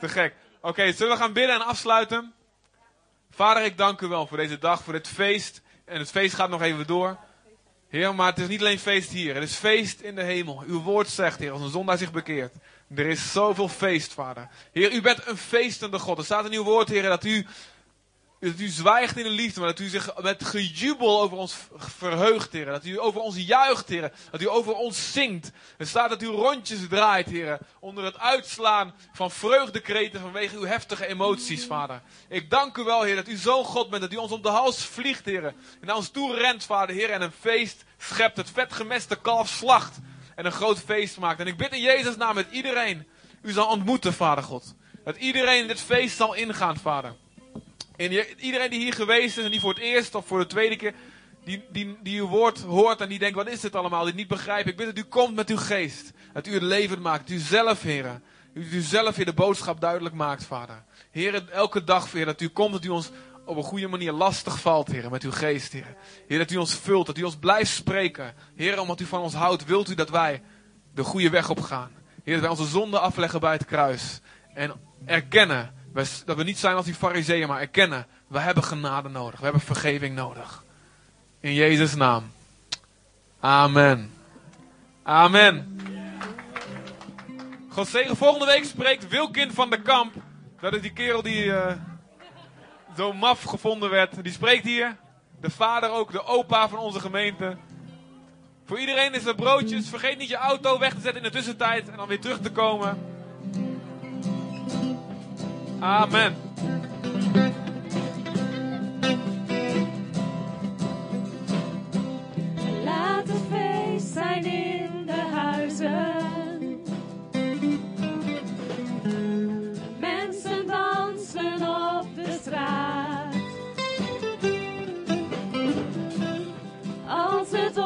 Te 0.00 0.08
gek. 0.08 0.34
Oké, 0.60 0.92
zullen 0.92 1.12
we 1.12 1.22
gaan 1.22 1.32
bidden 1.32 1.54
en 1.54 1.66
afsluiten? 1.66 2.34
Vader, 3.30 3.64
ik 3.64 3.76
dank 3.76 4.00
u 4.00 4.06
wel 4.06 4.26
voor 4.26 4.36
deze 4.36 4.58
dag, 4.58 4.82
voor 4.82 4.92
dit 4.92 5.08
feest. 5.08 5.62
En 5.84 5.98
het 5.98 6.10
feest 6.10 6.34
gaat 6.34 6.50
nog 6.50 6.62
even 6.62 6.86
door. 6.86 7.18
Heer, 7.88 8.14
maar 8.14 8.26
het 8.26 8.38
is 8.38 8.48
niet 8.48 8.60
alleen 8.60 8.78
feest 8.78 9.10
hier. 9.10 9.34
Het 9.34 9.44
is 9.44 9.54
feest 9.54 10.00
in 10.00 10.14
de 10.14 10.22
hemel. 10.22 10.62
Uw 10.66 10.82
woord 10.82 11.08
zegt, 11.08 11.38
Heer, 11.38 11.52
als 11.52 11.62
een 11.62 11.70
zondaar 11.70 11.98
zich 11.98 12.12
bekeert. 12.12 12.54
Er 12.94 13.06
is 13.06 13.32
zoveel 13.32 13.68
feest, 13.68 14.12
Vader. 14.12 14.48
Heer, 14.72 14.92
u 14.92 15.00
bent 15.00 15.26
een 15.26 15.36
feestende 15.36 15.98
God. 15.98 16.18
Er 16.18 16.24
staat 16.24 16.44
in 16.44 16.52
uw 16.52 16.64
woord, 16.64 16.88
Heer, 16.88 17.02
dat 17.02 17.24
u 17.24 17.46
dat 18.40 18.58
u 18.58 18.68
zwijgt 18.68 19.16
in 19.16 19.22
de 19.22 19.30
liefde, 19.30 19.60
maar 19.60 19.68
dat 19.68 19.78
u 19.78 19.88
zich 19.88 20.10
met 20.22 20.44
gejubel 20.44 21.20
over 21.20 21.36
ons 21.36 21.56
verheugt, 21.76 22.52
heren. 22.52 22.72
Dat 22.72 22.84
u 22.84 23.00
over 23.00 23.20
ons 23.20 23.36
juicht, 23.36 23.88
heren. 23.88 24.12
Dat 24.30 24.42
u 24.42 24.48
over 24.48 24.74
ons 24.74 25.12
zingt. 25.12 25.50
Er 25.76 25.86
staat 25.86 26.08
dat 26.08 26.22
u 26.22 26.26
rondjes 26.26 26.88
draait, 26.88 27.28
heren. 27.28 27.58
Onder 27.80 28.04
het 28.04 28.18
uitslaan 28.18 28.94
van 29.12 29.30
vreugdekreten 29.30 30.20
vanwege 30.20 30.56
uw 30.56 30.64
heftige 30.64 31.06
emoties, 31.06 31.66
vader. 31.66 32.02
Ik 32.28 32.50
dank 32.50 32.76
u 32.76 32.84
wel, 32.84 33.02
heer, 33.02 33.16
dat 33.16 33.28
u 33.28 33.36
zo'n 33.36 33.64
God 33.64 33.90
bent. 33.90 34.02
Dat 34.02 34.12
u 34.12 34.16
ons 34.16 34.32
om 34.32 34.42
de 34.42 34.48
hals 34.48 34.84
vliegt, 34.84 35.24
heren. 35.24 35.54
En 35.80 35.86
naar 35.86 35.96
ons 35.96 36.10
toe 36.10 36.34
rent, 36.34 36.64
vader, 36.64 36.94
heren. 36.94 37.14
En 37.14 37.22
een 37.22 37.32
feest 37.40 37.84
schept. 37.98 38.36
Het 38.36 38.50
vetgemeste 38.50 39.16
kalf 39.16 39.48
slacht. 39.48 39.96
En 40.34 40.46
een 40.46 40.52
groot 40.52 40.78
feest 40.78 41.18
maakt. 41.18 41.40
En 41.40 41.46
ik 41.46 41.56
bid 41.56 41.72
in 41.72 41.80
Jezus 41.80 42.16
naam 42.16 42.34
met 42.34 42.46
iedereen 42.50 43.06
u 43.42 43.52
zal 43.52 43.68
ontmoeten, 43.68 44.12
Vader 44.12 44.44
God. 44.44 44.74
Dat 45.04 45.16
iedereen 45.16 45.66
dit 45.66 45.80
feest 45.80 46.16
zal 46.16 46.34
ingaan, 46.34 46.76
Vader. 46.76 47.14
En 47.98 48.12
iedereen 48.38 48.70
die 48.70 48.80
hier 48.80 48.92
geweest 48.92 49.38
is 49.38 49.44
en 49.44 49.50
die 49.50 49.60
voor 49.60 49.74
het 49.74 49.82
eerst 49.82 50.14
of 50.14 50.26
voor 50.26 50.38
de 50.38 50.46
tweede 50.46 50.76
keer, 50.76 50.94
die, 51.44 51.64
die, 51.70 51.98
die 52.02 52.20
uw 52.20 52.28
woord 52.28 52.60
hoort 52.60 53.00
en 53.00 53.08
die 53.08 53.18
denkt, 53.18 53.36
wat 53.36 53.48
is 53.48 53.60
dit 53.60 53.74
allemaal, 53.74 54.04
die 54.04 54.14
niet 54.14 54.28
begrijpt. 54.28 54.68
Ik 54.68 54.76
bid 54.76 54.86
dat 54.86 54.98
u 54.98 55.02
komt 55.02 55.34
met 55.34 55.50
uw 55.50 55.56
geest. 55.56 56.12
Dat 56.32 56.46
u 56.46 56.52
het 56.52 56.62
levend 56.62 57.00
maakt. 57.00 57.28
Dat 57.28 57.36
u 57.36 57.40
zelf, 57.40 57.82
heren. 57.82 58.22
Dat 58.54 58.64
u 58.64 58.80
zelf 58.80 59.16
weer 59.16 59.24
de 59.24 59.32
boodschap 59.32 59.80
duidelijk 59.80 60.14
maakt, 60.14 60.44
Vader. 60.44 60.84
Heren, 61.10 61.52
elke 61.52 61.84
dag, 61.84 62.12
Heer, 62.12 62.24
dat 62.24 62.40
u 62.40 62.48
komt, 62.48 62.72
dat 62.72 62.84
u 62.84 62.88
ons 62.88 63.10
op 63.44 63.56
een 63.56 63.62
goede 63.62 63.88
manier 63.88 64.12
lastig 64.12 64.60
valt, 64.60 64.88
Heer, 64.88 65.10
met 65.10 65.22
uw 65.22 65.32
geest, 65.32 65.72
Heer. 65.72 65.96
Heer, 66.26 66.38
dat 66.38 66.50
u 66.50 66.56
ons 66.56 66.74
vult, 66.74 67.06
dat 67.06 67.18
u 67.18 67.22
ons 67.22 67.36
blijft 67.36 67.70
spreken. 67.70 68.34
Heer, 68.54 68.80
omdat 68.80 69.00
u 69.00 69.04
van 69.04 69.20
ons 69.20 69.34
houdt, 69.34 69.64
wilt 69.64 69.90
u 69.90 69.94
dat 69.94 70.10
wij 70.10 70.42
de 70.94 71.02
goede 71.02 71.30
weg 71.30 71.50
op 71.50 71.60
gaan. 71.60 71.90
Heer, 72.24 72.34
dat 72.34 72.42
wij 72.42 72.50
onze 72.50 72.70
zonde 72.70 72.98
afleggen 72.98 73.40
bij 73.40 73.52
het 73.52 73.64
kruis. 73.64 74.20
En 74.54 74.72
erkennen 75.04 75.74
dat 76.24 76.36
we 76.36 76.42
niet 76.42 76.58
zijn 76.58 76.76
als 76.76 76.84
die 76.84 76.94
fariseeën, 76.94 77.48
maar 77.48 77.60
erkennen, 77.60 78.06
we 78.26 78.38
hebben 78.38 78.64
genade 78.64 79.08
nodig. 79.08 79.38
We 79.38 79.44
hebben 79.44 79.62
vergeving 79.62 80.14
nodig. 80.14 80.64
In 81.40 81.54
Jezus' 81.54 81.94
naam. 81.94 82.30
Amen. 83.40 84.10
Amen. 85.02 85.80
God 87.68 87.88
zegen. 87.88 88.16
Volgende 88.16 88.46
week 88.46 88.64
spreekt 88.64 89.08
Wilkin 89.08 89.52
van 89.52 89.70
der 89.70 89.80
Kamp. 89.80 90.14
Dat 90.60 90.74
is 90.74 90.80
die 90.80 90.92
kerel 90.92 91.22
die 91.22 91.52
eh, 91.52 91.76
zo 92.96 93.12
maf 93.12 93.42
gevonden 93.42 93.90
werd. 93.90 94.22
Die 94.22 94.32
spreekt 94.32 94.64
hier. 94.64 94.96
De 95.40 95.50
vader 95.50 95.90
ook, 95.90 96.12
de 96.12 96.24
opa 96.24 96.68
van 96.68 96.78
onze 96.78 97.00
gemeente. 97.00 97.56
Voor 98.66 98.78
iedereen 98.78 99.14
is 99.14 99.24
er 99.24 99.34
broodjes. 99.34 99.88
Vergeet 99.88 100.18
niet 100.18 100.28
je 100.28 100.36
auto 100.36 100.78
weg 100.78 100.94
te 100.94 101.00
zetten 101.00 101.22
in 101.22 101.30
de 101.30 101.36
tussentijd. 101.36 101.88
En 101.88 101.96
dan 101.96 102.08
weer 102.08 102.20
terug 102.20 102.40
te 102.40 102.52
komen. 102.52 103.17
Amen. 105.80 106.34
Laat 112.84 113.28
het 113.28 113.42
feest 113.50 114.06
zijn 114.12 114.44
in 114.44 115.06
de 115.06 115.30
huizen. 115.34 116.16
Mensen 120.00 120.66
dansen 120.66 121.68
op 121.68 122.06
de 122.14 122.38
straat. 122.40 123.34
Als 127.06 127.50
het 127.50 127.76